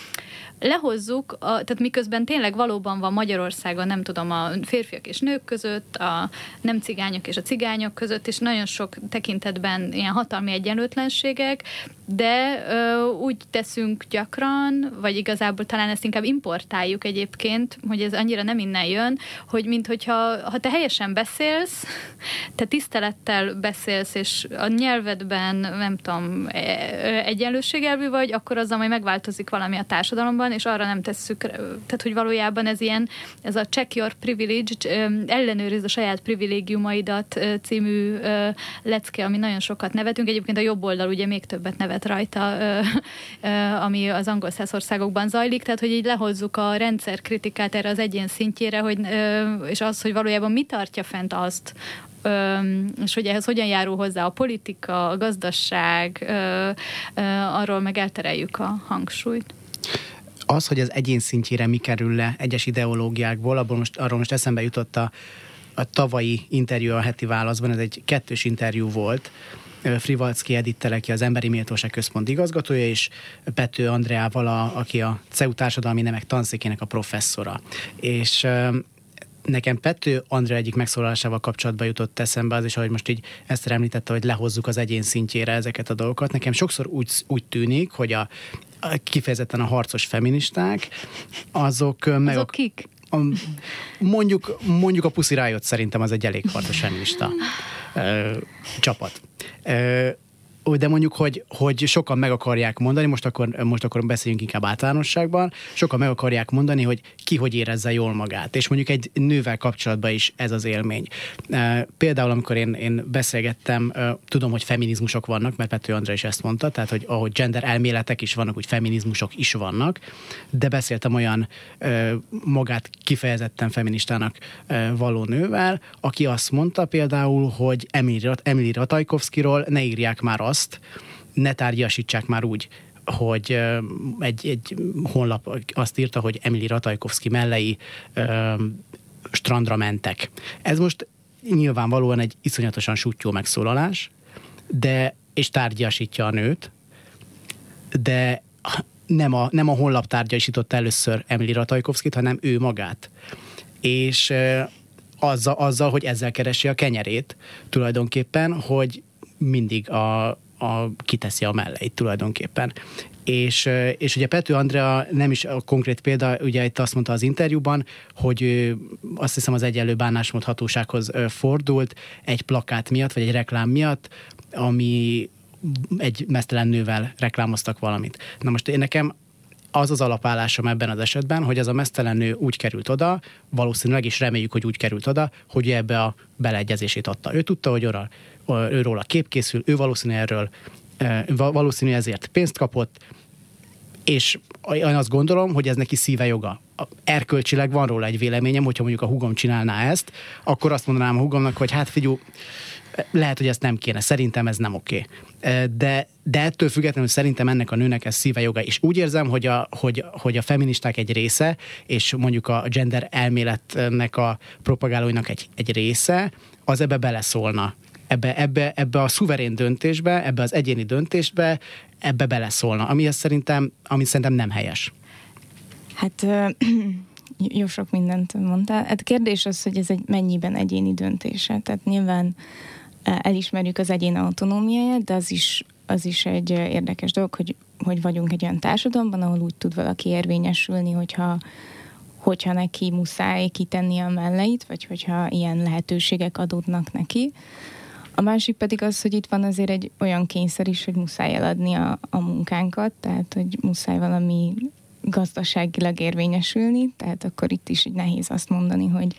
[0.61, 5.97] lehozzuk, a, tehát miközben tényleg valóban van Magyarországon, nem tudom, a férfiak és nők között,
[5.97, 11.63] a nem cigányok és a cigányok között, és nagyon sok tekintetben ilyen hatalmi egyenlőtlenségek,
[12.07, 18.15] de ö, úgy teszünk gyak, gyakran, vagy igazából talán ezt inkább importáljuk egyébként, hogy ez
[18.15, 21.87] annyira nem innen jön, hogy mint hogyha ha te helyesen beszélsz,
[22.57, 26.61] te tisztelettel beszélsz, és a nyelvedben, nem tudom, e,
[27.25, 31.39] egyenlőségelvű vagy, akkor azzal majd megváltozik valami a társadalomban, és arra nem tesszük,
[31.87, 33.09] tehát hogy valójában ez ilyen,
[33.43, 38.17] ez a check your privilege, ellenőrizd a saját privilégiumaidat című
[38.83, 40.29] lecke, ami nagyon sokat nevetünk.
[40.29, 42.57] Egyébként a jobb oldal ugye még többet nevet rajta,
[43.81, 48.29] ami az angol országokban zajlik, tehát hogy így lehozzuk a rendszer kritikát erre az egyén
[48.29, 48.99] szintjére, hogy,
[49.69, 51.75] és az, hogy valójában mi tartja fent azt,
[53.03, 56.35] és hogy ehhez hogyan járul hozzá a politika, a gazdaság,
[57.53, 59.55] arról meg eltereljük a hangsúlyt
[60.55, 64.63] az, hogy az egyén szintjére mi kerül le egyes ideológiákból, abból most, arról most eszembe
[64.63, 65.13] jutott a,
[65.75, 69.31] a tavalyi interjú a heti válaszban, ez egy kettős interjú volt,
[69.99, 73.09] Frivalcki Edittel, aki az Emberi Méltóság Központ igazgatója, és
[73.55, 77.61] Pető Andreával, a, aki a CEU társadalmi nemek tanszékének a professzora.
[78.01, 78.47] És
[79.43, 84.13] nekem Pető Andrea egyik megszólalásával kapcsolatban jutott eszembe az is, ahogy most így ezt említette,
[84.13, 86.33] hogy lehozzuk az egyén szintjére ezeket a dolgokat.
[86.33, 88.29] Nekem sokszor úgy, úgy tűnik, hogy a,
[89.03, 90.89] kifejezetten a harcos feministák,
[91.53, 92.37] azok meg...
[92.37, 92.89] Azok kik?
[93.11, 93.17] A,
[93.99, 97.31] mondjuk, mondjuk a Pussy Riot szerintem az egy elég harcos feminista
[97.95, 98.37] ö,
[98.81, 99.21] csapat.
[99.63, 100.09] Ö,
[100.73, 105.53] de mondjuk, hogy, hogy sokan meg akarják mondani, most akkor, most akkor beszéljünk inkább általánosságban,
[105.75, 108.57] sokan meg akarják mondani, hogy ki hogy érezze jól magát.
[108.57, 111.07] És mondjuk egy nővel kapcsolatban is ez az élmény.
[111.99, 113.93] Például, amikor én, én beszélgettem,
[114.29, 118.23] tudom, hogy feminizmusok vannak, mert Pető András is ezt mondta, tehát, hogy ahogy gender elméletek
[118.23, 119.99] is vannak, úgy feminizmusok is vannak,
[120.51, 121.49] de beszéltem olyan
[122.45, 124.37] magát kifejezetten feministának
[124.97, 127.89] való nővel, aki azt mondta például, hogy
[128.43, 130.81] Emily Ratajkovszkiról ne írják már azt, azt
[131.33, 132.69] ne tárgyasítsák már úgy,
[133.05, 133.59] hogy
[134.19, 134.75] egy, egy
[135.13, 137.77] honlap azt írta, hogy Emily Ratajkowski mellei
[138.13, 138.55] ö,
[139.33, 140.31] strandra mentek.
[140.63, 141.07] Ez most
[141.51, 144.11] nyilvánvalóan egy iszonyatosan sutyó megszólalás,
[144.67, 146.71] de és tárgyasítja a nőt,
[148.01, 148.43] de
[149.07, 153.11] nem a, nem a honlap tárgyasította először Emily Ratajkowskit, hanem ő magát.
[153.81, 154.33] És
[155.19, 157.37] azzal, azzal, hogy ezzel keresi a kenyerét
[157.69, 159.03] tulajdonképpen, hogy
[159.39, 162.73] mindig a, a, kiteszi a melleit tulajdonképpen.
[163.25, 167.23] És, és ugye Pető Andrea nem is a konkrét példa, ugye itt azt mondta az
[167.23, 168.73] interjúban, hogy
[169.15, 174.09] azt hiszem az egyenlő bánásmód hatósághoz fordult egy plakát miatt, vagy egy reklám miatt,
[174.53, 175.29] ami
[175.99, 178.19] egy mesztelen nővel reklámoztak valamit.
[178.41, 179.15] Na most én nekem
[179.71, 184.05] az az alapállásom ebben az esetben, hogy ez a mesztelen nő úgy került oda, valószínűleg
[184.05, 187.35] is reméljük, hogy úgy került oda, hogy ebbe a beleegyezését adta.
[187.35, 188.09] Ő tudta, hogy oral
[188.49, 190.49] őról a kép készül, ő valószínű erről,
[191.37, 193.05] valószínű ezért pénzt kapott,
[194.05, 194.39] és
[194.73, 196.61] én azt gondolom, hogy ez neki szíve joga.
[197.05, 200.13] Erkölcsileg van róla egy véleményem, hogyha mondjuk a hugom csinálná ezt,
[200.45, 202.19] akkor azt mondanám a hugomnak, hogy hát figyú,
[203.11, 205.07] lehet, hogy ezt nem kéne, szerintem ez nem oké.
[205.77, 208.63] De, de ettől függetlenül szerintem ennek a nőnek ez szíve joga.
[208.63, 213.09] És úgy érzem, hogy a, hogy, hogy a feministák egy része, és mondjuk a gender
[213.11, 216.33] elméletnek a propagálóinak egy, egy része,
[216.65, 217.75] az ebbe beleszólna
[218.07, 221.59] ebbe, ebbe, ebbe a szuverén döntésbe, ebbe az egyéni döntésbe,
[221.99, 224.93] ebbe beleszólna, ami szerintem, ami szerintem nem helyes.
[225.95, 226.27] Hát
[227.61, 228.85] jó sok mindent mondtál.
[228.85, 231.59] Hát kérdés az, hogy ez egy mennyiben egyéni döntése.
[231.59, 232.37] Tehát nyilván
[233.03, 238.33] elismerjük az egyén autonómiáját, de az is, az is egy érdekes dolog, hogy, hogy vagyunk
[238.33, 241.39] egy olyan társadalomban, ahol úgy tud valaki érvényesülni, hogyha
[242.25, 247.33] hogyha neki muszáj kitenni a melleit, vagy hogyha ilyen lehetőségek adódnak neki.
[248.15, 251.75] A másik pedig az, hogy itt van azért egy olyan kényszer is, hogy muszáj eladni
[251.75, 254.55] a, a munkánkat, tehát hogy muszáj valami
[255.01, 259.17] gazdaságilag érvényesülni, tehát akkor itt is így nehéz azt mondani, hogy,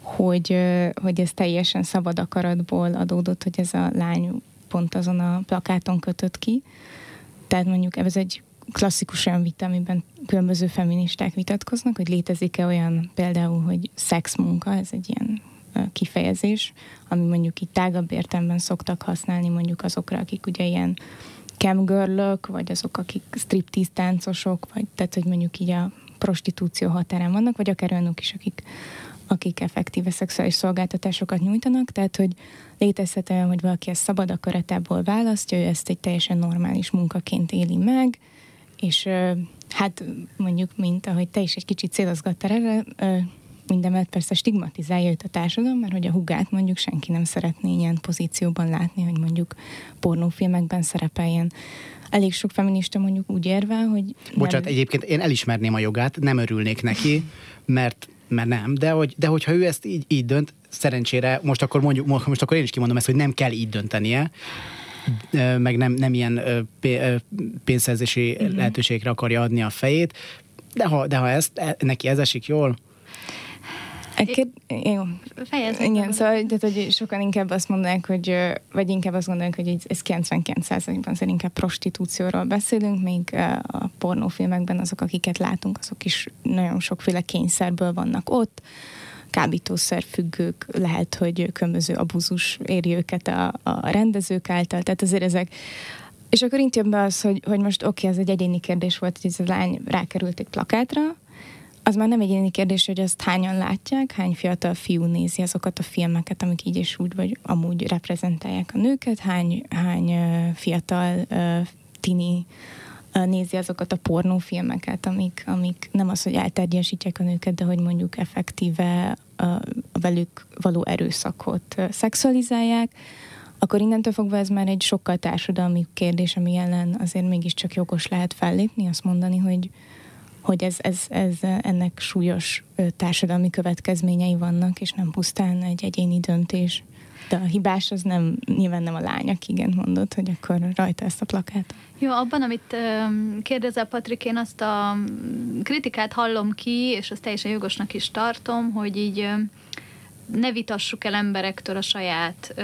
[0.00, 0.56] hogy,
[1.02, 6.38] hogy ez teljesen szabad akaratból adódott, hogy ez a lány pont azon a plakáton kötött
[6.38, 6.62] ki.
[7.46, 13.62] Tehát mondjuk ez egy klasszikus olyan vita, amiben különböző feministák vitatkoznak, hogy létezik-e olyan például,
[13.62, 15.40] hogy szexmunka, ez egy ilyen
[15.92, 16.72] kifejezés,
[17.08, 20.98] ami mondjuk így tágabb értelemben szoktak használni mondjuk azokra, akik ugye ilyen
[21.56, 27.56] camgirlök, vagy azok, akik striptease táncosok, vagy tehát, hogy mondjuk így a prostitúció határán vannak,
[27.56, 28.62] vagy akár olyanok is, akik,
[29.26, 32.32] akik effektíve szexuális szolgáltatásokat nyújtanak, tehát, hogy
[32.78, 37.76] létezhet olyan, hogy valaki ezt szabad akaratából választja, ő ezt egy teljesen normális munkaként éli
[37.76, 38.18] meg,
[38.80, 39.08] és
[39.70, 40.04] hát
[40.36, 42.84] mondjuk, mint ahogy te is egy kicsit célozgattál erre,
[43.66, 47.98] mindemellett persze stigmatizálja őt a társadalom, mert hogy a hugát mondjuk senki nem szeretné ilyen
[48.02, 49.54] pozícióban látni, hogy mondjuk
[50.00, 51.52] pornófilmekben szerepeljen.
[52.10, 54.14] Elég sok feminista mondjuk úgy érve, hogy...
[54.34, 54.72] Bocsánat, nem...
[54.72, 57.22] egyébként én elismerném a jogát, nem örülnék neki,
[57.64, 61.80] mert, mert nem, de, hogy, de hogyha ő ezt így, így dönt, szerencsére, most akkor
[61.80, 64.30] mondjuk, most akkor én is kimondom ezt, hogy nem kell így döntenie,
[65.58, 66.40] meg nem, nem ilyen
[67.64, 70.12] pénzszerzési lehetőségre akarja adni a fejét,
[70.74, 72.76] de ha, de ha ezt, e, neki ez esik jól,
[74.16, 75.02] Eked, jó.
[75.80, 78.36] Igen, szóval, tehát, hogy sokan inkább azt mondanák, hogy,
[78.72, 85.00] vagy inkább azt gondolják, hogy ez 99%-ban azért inkább prostitúcióról beszélünk, még a pornófilmekben azok,
[85.00, 88.62] akiket látunk, azok is nagyon sokféle kényszerből vannak ott
[89.30, 95.48] kábítószerfüggők, lehet, hogy különböző abuzus éri őket a, a rendezők által, tehát azért ezek
[96.28, 99.18] és akkor jön be az, hogy, hogy most oké, okay, ez egy egyéni kérdés volt,
[99.22, 101.00] hogy ez a lány rákerült egy plakátra,
[101.84, 105.78] az már nem egy egyéni kérdés, hogy azt hányan látják, hány fiatal fiú nézi azokat
[105.78, 110.14] a filmeket, amik így és úgy, vagy amúgy reprezentálják a nőket, hány, hány
[110.54, 111.26] fiatal
[112.00, 112.46] tini
[113.12, 118.18] nézi azokat a pornófilmeket, amik, amik nem az, hogy elterjesítják a nőket, de hogy mondjuk
[118.18, 119.60] effektíve uh,
[119.92, 122.90] velük való erőszakot szexualizálják,
[123.58, 128.32] akkor innentől fogva ez már egy sokkal társadalmi kérdés, ami ellen azért mégiscsak jogos lehet
[128.32, 129.70] fellépni, azt mondani, hogy,
[130.44, 132.64] hogy ez, ez, ez ennek súlyos
[132.96, 136.82] társadalmi következményei vannak, és nem pusztán egy egyéni döntés.
[137.28, 141.04] De a hibás az nem, nyilván nem a lány, aki igen mondott, hogy akkor rajta
[141.04, 141.74] ezt a plakát.
[141.98, 142.76] Jó, abban, amit
[143.42, 144.96] kérdezel, Patrik, én azt a
[145.62, 149.28] kritikát hallom ki, és azt teljesen jogosnak is tartom, hogy így
[150.26, 152.62] ne vitassuk el emberektől a saját ö,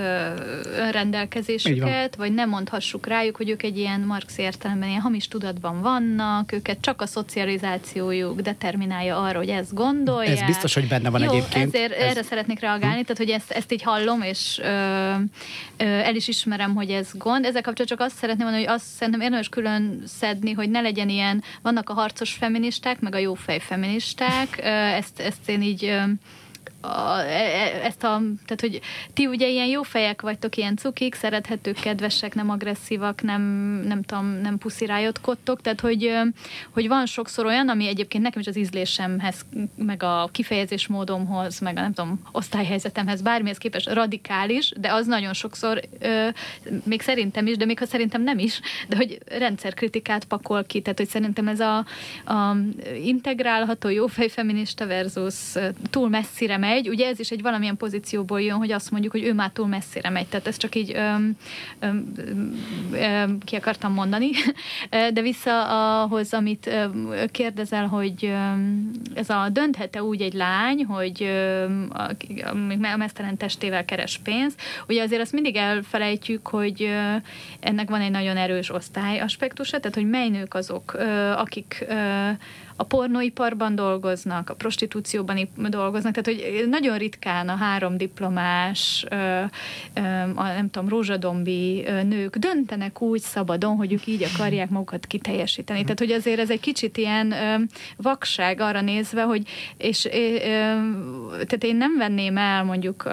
[0.78, 6.52] önrendelkezésüket, vagy ne mondhassuk rájuk, hogy ők egy ilyen marx értelemben ilyen hamis tudatban vannak,
[6.52, 10.38] őket csak a szocializációjuk determinálja arra, hogy ezt gondolják.
[10.40, 11.74] Ez biztos, hogy benne van Jó, egyébként.
[11.74, 12.10] ezért ez...
[12.10, 13.02] erre szeretnék reagálni, hm.
[13.02, 14.66] tehát hogy ezt, ezt így hallom, és ö,
[15.76, 17.44] ö, el is ismerem, hogy ez gond.
[17.44, 21.08] Ezzel kapcsolatban csak azt szeretném mondani, hogy azt szerintem érdemes külön szedni, hogy ne legyen
[21.08, 25.98] ilyen, vannak a harcos feministák, meg a jófej feministák, ezt, ezt én így
[26.80, 28.80] a, e, e, ezt a, tehát hogy
[29.12, 33.42] ti ugye ilyen jó fejek vagytok, ilyen cukik, szerethetők, kedvesek, nem agresszívak, nem,
[33.86, 36.12] nem tudom, nem puszirájotkodtok, tehát hogy,
[36.70, 41.76] hogy van sokszor olyan, ami egyébként nekem is az ízlésemhez, meg a kifejezés módomhoz, meg
[41.76, 45.80] a nem tudom, osztályhelyzetemhez, bármihez képest radikális, de az nagyon sokszor,
[46.84, 50.98] még szerintem is, de még ha szerintem nem is, de hogy rendszerkritikát pakol ki, tehát
[50.98, 51.76] hogy szerintem ez a,
[52.24, 52.56] a
[53.04, 55.34] integrálható jófej feminista versus
[55.90, 59.24] túl messzire megy, megy, ugye ez is egy valamilyen pozícióból jön, hogy azt mondjuk, hogy
[59.24, 61.36] ő már túl messzire megy, tehát ezt csak így öm,
[61.78, 62.12] öm,
[62.92, 64.30] öm, ki akartam mondani,
[65.14, 66.70] de vissza ahhoz, amit
[67.30, 68.34] kérdezel, hogy
[69.14, 71.22] ez a dönthet-e úgy egy lány, hogy
[72.42, 76.88] a, mesztelen testével keres pénzt, ugye azért azt mindig elfelejtjük, hogy
[77.60, 80.94] ennek van egy nagyon erős osztály aspektusa, tehát hogy mely nők azok,
[81.36, 81.86] akik
[82.80, 89.06] a pornóiparban dolgoznak, a prostitúcióban dolgoznak, tehát hogy nagyon ritkán a három diplomás,
[90.34, 95.82] a nem tudom, rózsadombi nők döntenek úgy szabadon, hogy ők így akarják magukat kiteljesíteni.
[95.82, 97.34] Tehát, hogy azért ez egy kicsit ilyen
[97.96, 99.42] vakság arra nézve, hogy
[99.76, 100.00] és
[101.30, 103.08] tehát én nem venném el mondjuk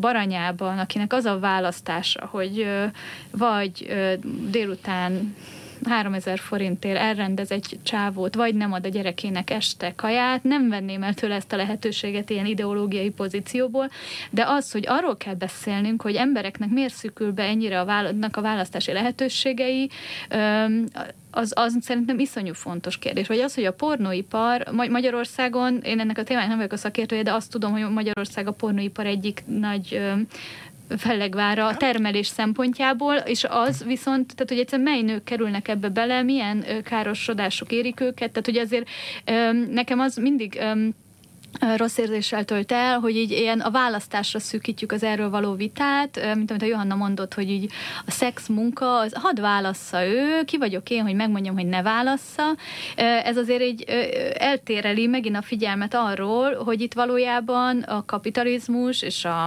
[0.00, 2.66] Baranyában, akinek az a választása, hogy
[3.30, 3.92] vagy
[4.50, 5.34] délután
[5.84, 11.14] 3000 forintért elrendez egy csávót, vagy nem ad a gyerekének este kaját, nem venném el
[11.14, 13.90] tőle ezt a lehetőséget ilyen ideológiai pozícióból,
[14.30, 18.40] de az, hogy arról kell beszélnünk, hogy embereknek miért szükül be ennyire a, vála- a
[18.40, 19.90] választási lehetőségei,
[21.30, 23.26] az, az szerintem iszonyú fontos kérdés.
[23.26, 27.32] Vagy az, hogy a pornóipar Magyarországon, én ennek a témának nem vagyok a szakértője, de
[27.32, 30.00] azt tudom, hogy Magyarország a pornóipar egyik nagy
[30.96, 36.22] fellegvára a termelés szempontjából, és az viszont, tehát hogy egyszerűen mely nők kerülnek ebbe bele,
[36.22, 38.88] milyen károsodások érik őket, tehát hogy azért
[39.70, 40.60] nekem az mindig
[41.76, 46.50] rossz érzéssel tölt el, hogy így ilyen a választásra szűkítjük az erről való vitát, mint
[46.50, 47.72] amit a Johanna mondott, hogy így
[48.06, 52.54] a szex munka, az hadd válassza ő, ki vagyok én, hogy megmondjam, hogy ne válassza.
[53.24, 53.82] Ez azért egy
[54.38, 59.46] eltéreli megint a figyelmet arról, hogy itt valójában a kapitalizmus és a,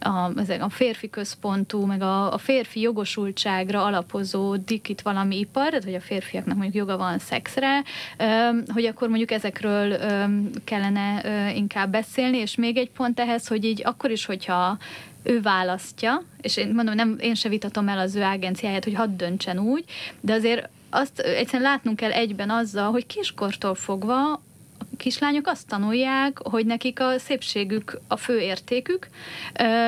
[0.00, 5.94] a, a férfi központú, meg a, a férfi jogosultságra alapozódik itt valami ipar, tehát hogy
[5.94, 7.82] a férfiaknak mondjuk joga van szexre,
[8.74, 9.96] hogy akkor mondjuk ezekről
[10.64, 11.22] kellene
[11.54, 14.78] inkább beszélni, és még egy pont ehhez, hogy így akkor is, hogyha
[15.22, 19.16] ő választja, és én mondom, nem, én se vitatom el az ő agenciáját, hogy hadd
[19.16, 19.84] döntsen úgy,
[20.20, 24.42] de azért azt egyszerűen látnunk kell egyben azzal, hogy kiskortól fogva
[24.96, 29.08] kislányok azt tanulják, hogy nekik a szépségük a fő értékük,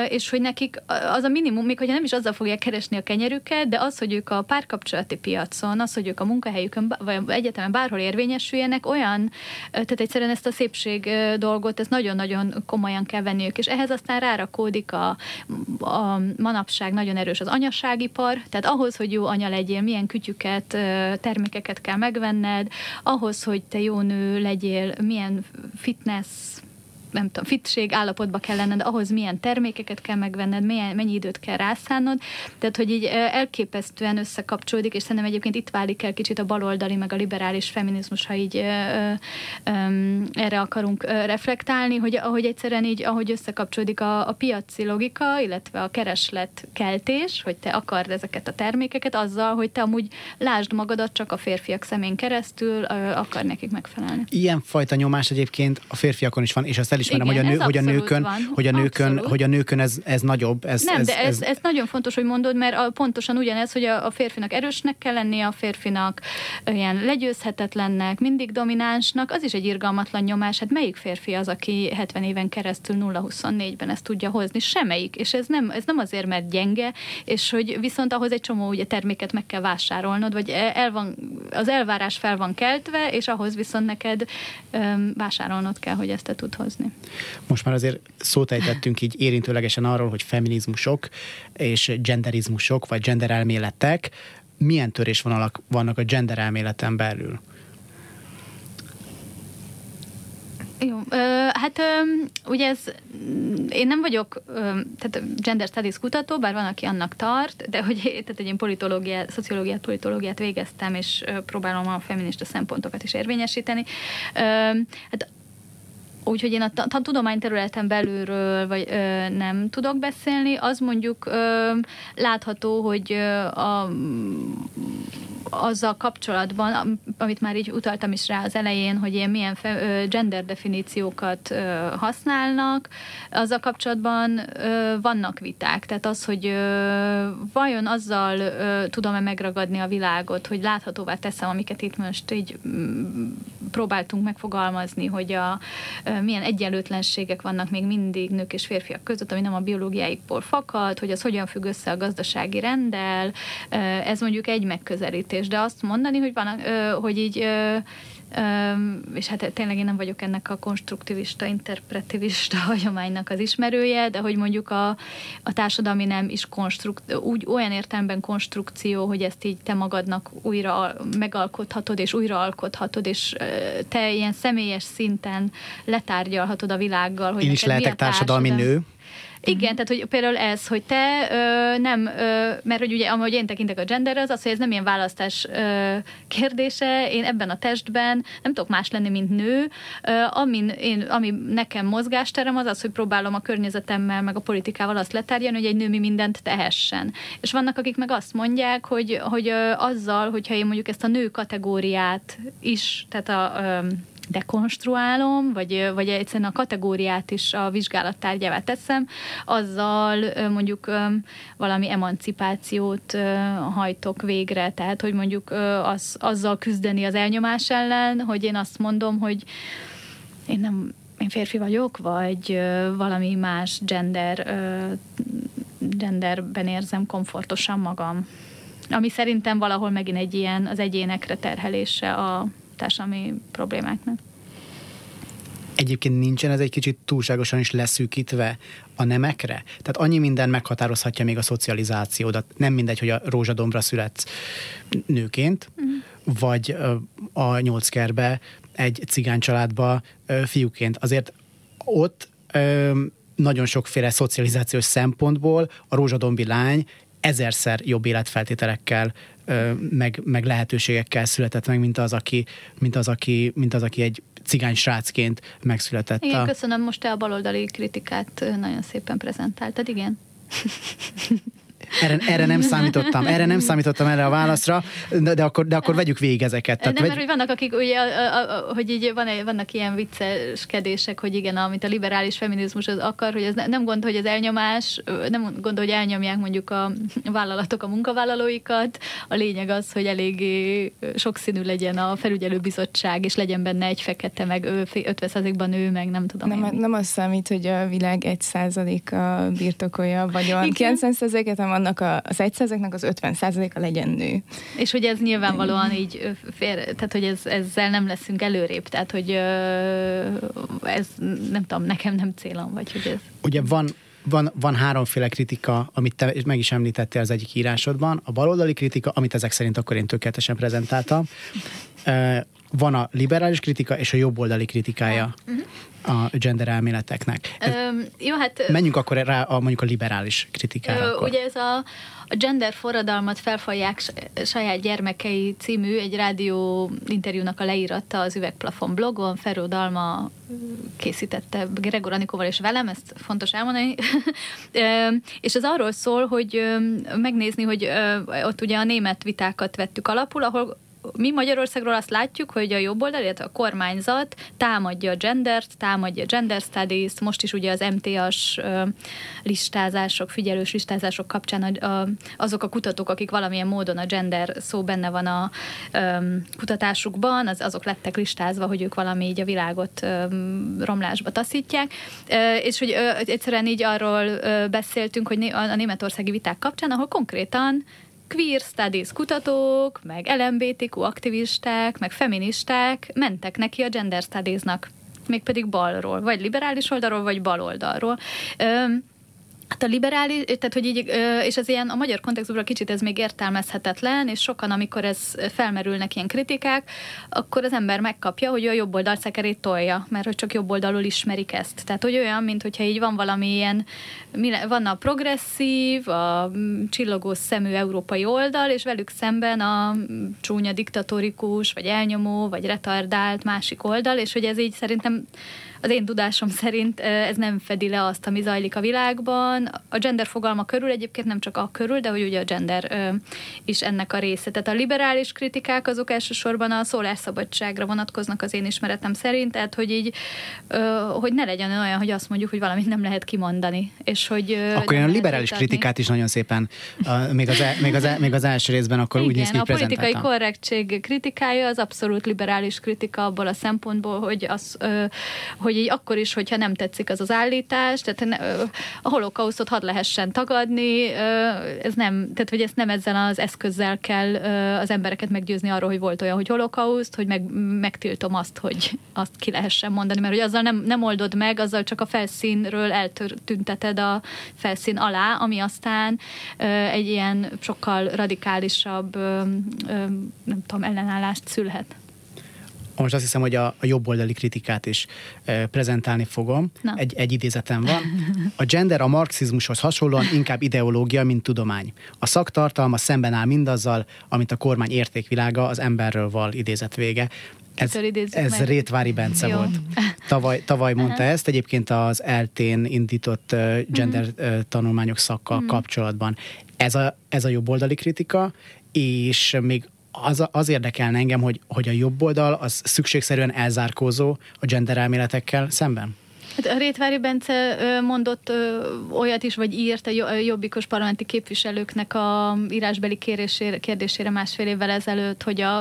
[0.08, 3.68] és hogy nekik az a minimum, még hogyha nem is azzal fogják keresni a kenyerüket,
[3.68, 7.98] de az, hogy ők a párkapcsolati piacon, az, hogy ők a munkahelyükön, vagy egyetemen bárhol
[7.98, 9.30] érvényesüljenek, olyan,
[9.70, 14.92] tehát egyszerűen ezt a szépség dolgot, ezt nagyon-nagyon komolyan kell venniük, és ehhez aztán rárakódik
[14.92, 15.16] a,
[15.78, 20.64] a manapság nagyon erős az anyaságipar, tehát ahhoz, hogy jó anya legyél, milyen kütyüket,
[21.20, 22.68] termékeket kell megvenned,
[23.02, 25.44] ahhoz, hogy te jó nő legyél, milyen
[25.76, 26.62] fitness
[27.12, 31.56] nem tudom, fitség állapotba kell lenned, ahhoz milyen termékeket kell megvenned, milyen, mennyi időt kell
[31.56, 32.18] rászánnod.
[32.58, 37.12] Tehát, hogy így elképesztően összekapcsolódik, és szerintem egyébként itt válik el kicsit a baloldali, meg
[37.12, 39.12] a liberális feminizmus, ha így ö,
[39.64, 39.70] ö,
[40.32, 45.88] erre akarunk reflektálni, hogy ahogy egyszerűen így, ahogy összekapcsolódik a, a piaci logika, illetve a
[45.88, 50.06] kereslet keltés, hogy te akard ezeket a termékeket, azzal, hogy te amúgy
[50.38, 54.24] lásd magadat csak a férfiak szemén keresztül, ö, akar nekik megfelelni.
[54.28, 57.58] Ilyen fajta nyomás egyébként a férfiakon is van, és ezt el elismerem, Igen, hogy, a
[57.58, 58.50] nő, hogy a nőkön, van.
[58.54, 60.64] hogy a nőkön, hogy a nőkön ez, ez nagyobb.
[60.64, 63.72] Ez, Nem, ez, de ez, ez, ez, nagyon fontos, hogy mondod, mert a, pontosan ugyanez,
[63.72, 66.20] hogy a, a férfinak erősnek kell lennie, a férfinak
[66.64, 70.58] ilyen legyőzhetetlennek, mindig dominánsnak, az is egy irgalmatlan nyomás.
[70.58, 74.58] Hát melyik férfi az, aki 70 éven keresztül 0-24-ben ezt tudja hozni?
[74.58, 75.16] Semmelyik.
[75.16, 76.92] És ez nem, ez nem azért, mert gyenge,
[77.24, 81.14] és hogy viszont ahhoz egy csomó ugye terméket meg kell vásárolnod, vagy el van,
[81.50, 84.24] az elvárás fel van keltve, és ahhoz viszont neked
[84.70, 86.91] öm, vásárolnod kell, hogy ezt te tud hozni.
[87.46, 91.08] Most már azért szót ejtettünk így érintőlegesen arról, hogy feminizmusok
[91.52, 94.10] és genderizmusok, vagy genderelméletek,
[94.56, 97.40] milyen törésvonalak vannak a genderelméleten belül?
[100.86, 101.00] Jó,
[101.52, 101.80] hát
[102.46, 102.78] ugye ez,
[103.68, 104.42] én nem vagyok
[104.98, 109.30] tehát gender studies kutató, bár van, aki annak tart, de hogy tehát egy én politológiát,
[109.30, 113.84] szociológiát, politológiát végeztem, és próbálom a feminista szempontokat is érvényesíteni.
[115.10, 115.28] Hát
[116.24, 120.56] Úgyhogy én a, a tudományterületen belülről vagy, ö, nem tudok beszélni.
[120.56, 121.72] Az mondjuk ö,
[122.14, 123.88] látható, hogy ö, a,
[125.54, 130.44] azzal kapcsolatban, amit már így utaltam is rá az elején, hogy ilyen milyen fe, gender
[130.44, 131.54] definíciókat
[131.96, 132.88] használnak,
[133.30, 134.40] azzal kapcsolatban
[135.02, 135.86] vannak viták.
[135.86, 136.44] Tehát az, hogy
[137.52, 138.38] vajon azzal
[138.88, 142.58] tudom-e megragadni a világot, hogy láthatóvá teszem, amiket itt most így
[143.70, 145.58] próbáltunk megfogalmazni, hogy a
[146.22, 151.10] milyen egyenlőtlenségek vannak még mindig nők és férfiak között, ami nem a biológiáikból fakad, hogy
[151.10, 153.32] az hogyan függ össze a gazdasági rendel,
[154.04, 156.46] ez mondjuk egy megközelítés, de azt mondani, hogy van,
[157.00, 157.46] hogy így
[159.14, 164.36] és hát tényleg én nem vagyok ennek a konstruktivista, interpretivista hagyománynak az ismerője, de hogy
[164.36, 164.88] mondjuk a,
[165.42, 170.94] a társadalmi nem is konstrukt, úgy olyan értelemben konstrukció, hogy ezt így te magadnak újra
[171.18, 173.34] megalkothatod, és újraalkothatod, és
[173.88, 175.52] te ilyen személyes szinten
[175.84, 177.32] letárgyalhatod a világgal.
[177.32, 178.80] Hogy én is lehetek társadalmi nő.
[179.44, 183.46] Igen, tehát hogy például ez, hogy te ö, nem, ö, mert hogy ugye, ahogy én
[183.46, 185.96] tekintek a genderre, az az, hogy ez nem ilyen választás ö,
[186.28, 189.70] kérdése, én ebben a testben nem tudok más lenni, mint nő,
[190.02, 194.96] ö, amin én, ami nekem mozgásterem az az, hogy próbálom a környezetemmel, meg a politikával
[194.96, 197.12] azt letárjani, hogy egy nő mi mindent tehessen.
[197.40, 201.08] És vannak, akik meg azt mondják, hogy, hogy ö, azzal, hogyha én mondjuk ezt a
[201.08, 203.86] nő kategóriát is, tehát a ö,
[204.28, 209.06] dekonstruálom, vagy, vagy egyszerűen a kategóriát is a vizsgálattárgyává teszem,
[209.44, 210.90] azzal mondjuk
[211.56, 213.16] valami emancipációt
[213.74, 215.50] hajtok végre, tehát hogy mondjuk
[215.84, 219.44] az, azzal küzdeni az elnyomás ellen, hogy én azt mondom, hogy
[220.46, 222.60] én nem én férfi vagyok, vagy
[222.96, 224.46] valami más gender
[225.78, 228.26] genderben érzem komfortosan magam.
[228.90, 232.46] Ami szerintem valahol megint egy ilyen az egyénekre terhelése a
[232.82, 234.18] társadalmi problémáknak.
[235.74, 238.58] Egyébként nincsen ez egy kicsit túlságosan is leszűkítve
[238.96, 239.62] a nemekre?
[239.66, 242.44] Tehát annyi minden meghatározhatja még a szocializációdat.
[242.56, 244.24] Nem mindegy, hogy a rózsadombra születsz
[245.06, 245.98] nőként, mm.
[246.38, 246.76] vagy
[247.32, 248.40] a nyolckerbe
[248.72, 250.02] egy cigány családba
[250.46, 250.96] fiúként.
[250.96, 251.32] Azért
[251.84, 252.28] ott
[253.34, 256.86] nagyon sokféle szocializációs szempontból a rózsadombi lány
[257.20, 259.12] ezerszer jobb életfeltételekkel
[259.90, 262.44] meg, meg lehetőségekkel született meg, mint az, aki,
[262.78, 266.24] mint az, aki, mint az, aki egy cigány srácként megszületett.
[266.24, 266.44] Igen, a...
[266.44, 270.18] köszönöm, most te a baloldali kritikát nagyon szépen prezentáltad, igen.
[272.00, 274.82] Erre, erre nem számítottam, erre nem számítottam erre a válaszra,
[275.20, 276.78] de, de, akkor, de akkor vegyük végig ezeket.
[276.78, 279.72] Tehát nem, vegy, mert hogy vannak, akik ugye, a, a, a, hogy így van, vannak
[279.72, 284.04] ilyen vicceskedések, hogy igen, amit a liberális feminizmus az akar, hogy ez ne, nem gond,
[284.04, 286.92] hogy az elnyomás, nem gond, hogy elnyomják mondjuk a
[287.24, 288.98] vállalatok a munkavállalóikat.
[289.28, 294.64] A lényeg az, hogy eléggé sokszínű legyen a felügyelőbizottság, és legyen benne egy fekete, meg
[294.64, 296.78] ő, 50%-ban nő, meg nem tudom Nem, én.
[296.78, 300.64] nem az számít, hogy a világ 1%-a birtokolja a vagyon.
[300.64, 300.96] Igen.
[301.00, 304.42] 90%-et, hanem annak a, az 1%-nak az 50%-a legyen nő.
[304.76, 309.30] És hogy ez nyilvánvalóan így fér, tehát hogy ez, ezzel nem leszünk előrébb, tehát hogy
[310.82, 311.06] ez
[311.50, 313.88] nem tudom, nekem nem célom, vagy hogy ez ugye van,
[314.24, 318.20] van, van háromféle kritika, amit te meg is említettél az egyik írásodban.
[318.24, 321.24] A baloldali kritika, amit ezek szerint akkor én tökéletesen prezentáltam.
[322.78, 325.34] Van a liberális kritika és a jobboldali kritikája
[326.04, 327.56] a gender elméleteknek.
[327.58, 327.74] Ez-
[328.18, 331.04] jó, hát Menjünk akkor rá a, mondjuk a liberális kritikára.
[331.04, 331.28] Ö, akkor.
[331.28, 331.84] Ugye ez a,
[332.32, 334.02] a gender forradalmat felfalják
[334.44, 340.30] saját gyermekei című egy rádió interjúnak a leírata az Üvegplafon blogon, Feró Dalma
[340.96, 343.94] készítette Gregor Anikóval és velem, ezt fontos elmondani.
[345.40, 346.62] És ez arról szól, hogy
[347.16, 347.88] megnézni, hogy
[348.44, 350.76] ott ugye a német vitákat vettük alapul, ahol
[351.16, 356.22] mi Magyarországról azt látjuk, hogy a jobb oldal, illetve a kormányzat támadja a gendert, támadja
[356.22, 358.60] a gender studies, most is ugye az MTA-s
[359.42, 361.78] listázások, figyelős listázások kapcsán
[362.36, 365.50] azok a kutatók, akik valamilyen módon a gender szó benne van a
[366.56, 370.06] kutatásukban, az, azok lettek listázva, hogy ők valami így a világot
[370.78, 371.92] romlásba taszítják,
[372.62, 377.06] és hogy ö, egyszerűen így arról ö, beszéltünk, hogy a, a németországi viták kapcsán, ahol
[377.06, 377.84] konkrétan
[378.34, 384.88] queer studies kutatók, meg LMBTQ aktivisták, meg feministák mentek neki a gender studiesnak,
[385.26, 388.18] mégpedig balról, vagy liberális oldalról, vagy bal oldalról.
[388.58, 389.04] Öm,
[389.72, 391.12] Hát a liberális, tehát hogy így,
[391.44, 395.18] és ez ilyen a magyar kontextusban kicsit ez még értelmezhetetlen, és sokan, amikor ez
[395.54, 396.90] felmerülnek ilyen kritikák,
[397.28, 401.02] akkor az ember megkapja, hogy a jobb oldal szekerét tolja, mert hogy csak jobb oldalról
[401.02, 401.84] ismerik ezt.
[401.84, 403.86] Tehát, hogy olyan, mint hogyha így van valami ilyen,
[404.68, 406.50] van a progresszív, a
[406.90, 409.96] csillogó szemű európai oldal, és velük szemben a
[410.40, 415.24] csúnya diktatórikus, vagy elnyomó, vagy retardált másik oldal, és hogy ez így szerintem
[415.82, 419.70] az én tudásom szerint ez nem fedi le azt, ami zajlik a világban.
[419.88, 423.12] A gender fogalma körül egyébként nem csak a körül, de hogy ugye a gender
[423.64, 424.50] is ennek a része.
[424.50, 429.90] Tehát a liberális kritikák azok elsősorban a szólásszabadságra vonatkoznak az én ismeretem szerint, tehát hogy
[429.90, 430.14] így,
[431.20, 433.92] hogy ne legyen olyan, hogy azt mondjuk, hogy valamit nem lehet kimondani.
[434.04, 435.66] És hogy, Akkor olyan lehet liberális vitatni.
[435.66, 436.68] kritikát is nagyon szépen,
[437.06, 439.56] uh, még, az, el- még, az, el- még az első részben akkor úgy néz ki,
[439.56, 444.76] Igen, a politikai korrektség kritikája az abszolút liberális kritika abból a szempontból, hogy, az,
[445.58, 448.40] hogy így akkor is, hogyha nem tetszik az az állítás, tehát
[449.02, 451.08] a holokausztot hadd lehessen tagadni,
[451.82, 454.34] ez nem, tehát hogy ezt nem ezzel az eszközzel kell
[454.76, 457.42] az embereket meggyőzni arról, hogy volt olyan, hogy holokauszt, hogy meg,
[457.80, 461.82] megtiltom azt, hogy azt ki lehessen mondani, mert hogy azzal nem, nem oldod meg, azzal
[461.82, 464.22] csak a felszínről eltünteted a
[464.54, 466.18] felszín alá, ami aztán
[466.92, 469.16] egy ilyen sokkal radikálisabb,
[470.44, 471.94] nem tudom, ellenállást szülhet.
[472.96, 475.06] Most azt hiszem, hogy a, a jobboldali kritikát is
[475.44, 476.70] e, prezentálni fogom.
[476.80, 476.94] Na.
[476.96, 478.02] Egy, egy idézetem van.
[478.56, 481.92] A gender a marxizmushoz hasonlóan inkább ideológia, mint tudomány.
[482.18, 487.28] A szaktartalma szemben áll mindazzal, amit a kormány értékvilága az emberről val idézet vége.
[487.74, 487.96] Ez,
[488.30, 488.68] ez meg?
[488.68, 489.56] Rétvári Bence Jó.
[489.56, 489.80] volt.
[490.28, 496.36] Tavaly, tavaly mondta ezt, egyébként az eltén indított uh, gender uh, tanulmányok szakkal kapcsolatban.
[496.76, 498.52] Ez a, ez a jobboldali kritika,
[498.92, 504.66] és még az, az érdekelne engem, hogy, hogy a jobb oldal az szükségszerűen elzárkózó a
[504.66, 506.16] gender elméletekkel szemben?
[506.56, 508.52] Hát a Rétvári Bence mondott
[509.10, 515.42] olyat is, vagy írt a jobbikos parlamenti képviselőknek a írásbeli kérésére, kérdésére másfél évvel ezelőtt,
[515.42, 515.78] hogy a,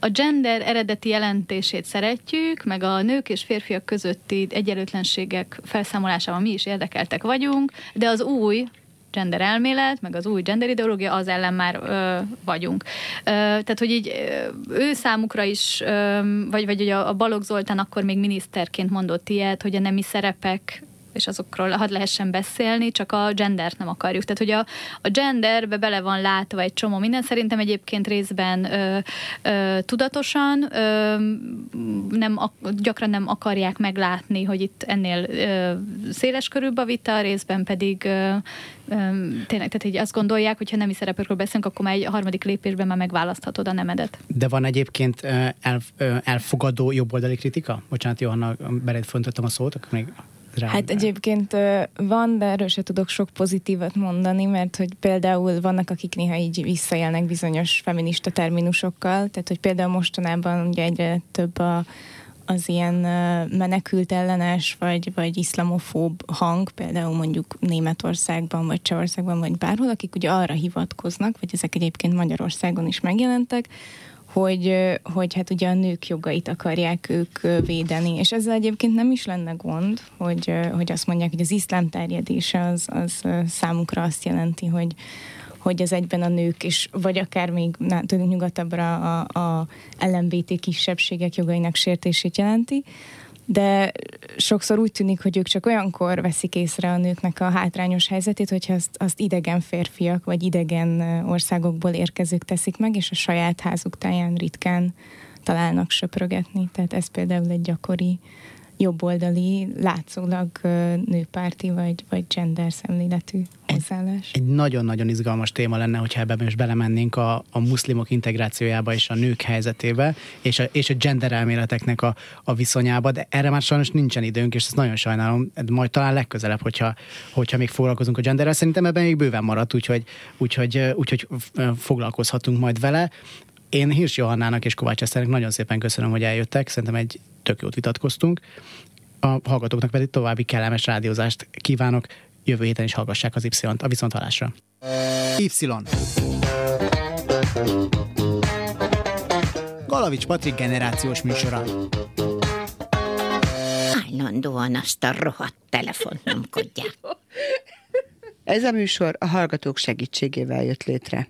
[0.00, 6.66] a gender eredeti jelentését szeretjük, meg a nők és férfiak közötti egyenlőtlenségek felszámolásában mi is
[6.66, 8.64] érdekeltek vagyunk, de az új
[9.12, 12.84] gender elmélet, meg az új gender ideológia, az ellen már ö, vagyunk.
[13.18, 14.12] Ö, tehát, hogy így
[14.68, 19.62] ő számukra is, ö, vagy, vagy ugye a Balogh Zoltán akkor még miniszterként mondott ilyet,
[19.62, 20.82] hogy a nemi szerepek
[21.12, 24.24] és azokról hadd lehessen beszélni, csak a gendert nem akarjuk.
[24.24, 28.98] Tehát, hogy a, a genderbe bele van látva egy csomó minden, szerintem egyébként részben ö,
[29.42, 31.16] ö, tudatosan, ö,
[32.10, 35.72] nem, ak- gyakran nem akarják meglátni, hogy itt ennél ö,
[36.12, 38.34] széles körülbb a vita, részben pedig ö,
[38.88, 38.94] ö,
[39.46, 42.86] tényleg, tehát így azt gondolják, hogy ha nemi szerepekről beszélünk, akkor már egy harmadik lépésben
[42.86, 44.18] már megválaszthatod a nemedet.
[44.26, 45.20] De van egyébként
[45.60, 45.80] el,
[46.24, 47.82] elfogadó jobboldali kritika?
[47.88, 48.54] Bocsánat, Johanna,
[48.84, 49.04] bered
[49.42, 50.12] a szót, akkor még
[50.54, 50.68] rá.
[50.68, 51.56] Hát egyébként
[51.96, 56.62] van, de erről se tudok sok pozitívat mondani, mert hogy például vannak, akik néha így
[56.62, 61.84] visszaélnek bizonyos feminista terminusokkal, tehát hogy például mostanában ugye egyre több a,
[62.46, 62.94] az ilyen
[63.56, 70.30] menekült ellenes, vagy, vagy iszlamofób hang, például mondjuk Németországban, vagy Csehországban, vagy bárhol, akik ugye
[70.30, 73.68] arra hivatkoznak, vagy ezek egyébként Magyarországon is megjelentek,
[74.32, 78.18] hogy, hogy hát ugye a nők jogait akarják ők védeni.
[78.18, 82.60] És ezzel egyébként nem is lenne gond, hogy, hogy azt mondják, hogy az iszlám terjedése
[82.66, 84.94] az, az számukra azt jelenti, hogy,
[85.58, 87.76] hogy ez egyben a nők, és vagy akár még
[88.06, 89.66] tudunk nyugatabbra a, a
[90.00, 92.84] LMBT kisebbségek jogainak sértését jelenti,
[93.44, 93.92] de
[94.36, 98.74] sokszor úgy tűnik, hogy ők csak olyankor veszik észre a nőknek a hátrányos helyzetét, hogyha
[98.74, 104.34] azt, azt idegen férfiak vagy idegen országokból érkezők teszik meg, és a saját házuk táján
[104.34, 104.94] ritkán
[105.42, 106.68] találnak söprögetni.
[106.72, 108.18] Tehát ez például egy gyakori
[108.82, 110.48] jobboldali, látszólag
[111.04, 114.30] nőpárti vagy, vagy gender szemléletű hozzáállás.
[114.32, 119.08] Egy, egy nagyon-nagyon izgalmas téma lenne, hogyha ebben most belemennénk a, a muszlimok integrációjába és
[119.08, 122.14] a nők helyzetébe, és a, és a gender elméleteknek a,
[122.44, 126.60] a viszonyába, de erre már sajnos nincsen időnk, és ezt nagyon sajnálom, majd talán legközelebb,
[126.60, 126.94] hogyha,
[127.32, 128.52] hogyha még foglalkozunk a genderrel.
[128.52, 130.04] Szerintem ebben még bőven maradt, úgyhogy,
[130.36, 131.28] úgyhogy, úgyhogy
[131.76, 133.10] foglalkozhatunk majd vele.
[133.68, 136.68] Én Hirs Johannának és Kovács Eszternek nagyon szépen köszönöm, hogy eljöttek.
[136.68, 138.40] Szerintem egy tök jót vitatkoztunk.
[139.20, 142.06] A hallgatóknak pedig további kellemes rádiózást kívánok.
[142.44, 144.52] Jövő héten is hallgassák az Y-t a viszontalásra.
[145.38, 145.50] Y.
[149.86, 151.62] Galavics Patrik generációs műsora.
[154.08, 156.98] Állandóan azt a rohadt telefont nyomkodják.
[158.44, 161.28] Ez a műsor a hallgatók segítségével jött létre.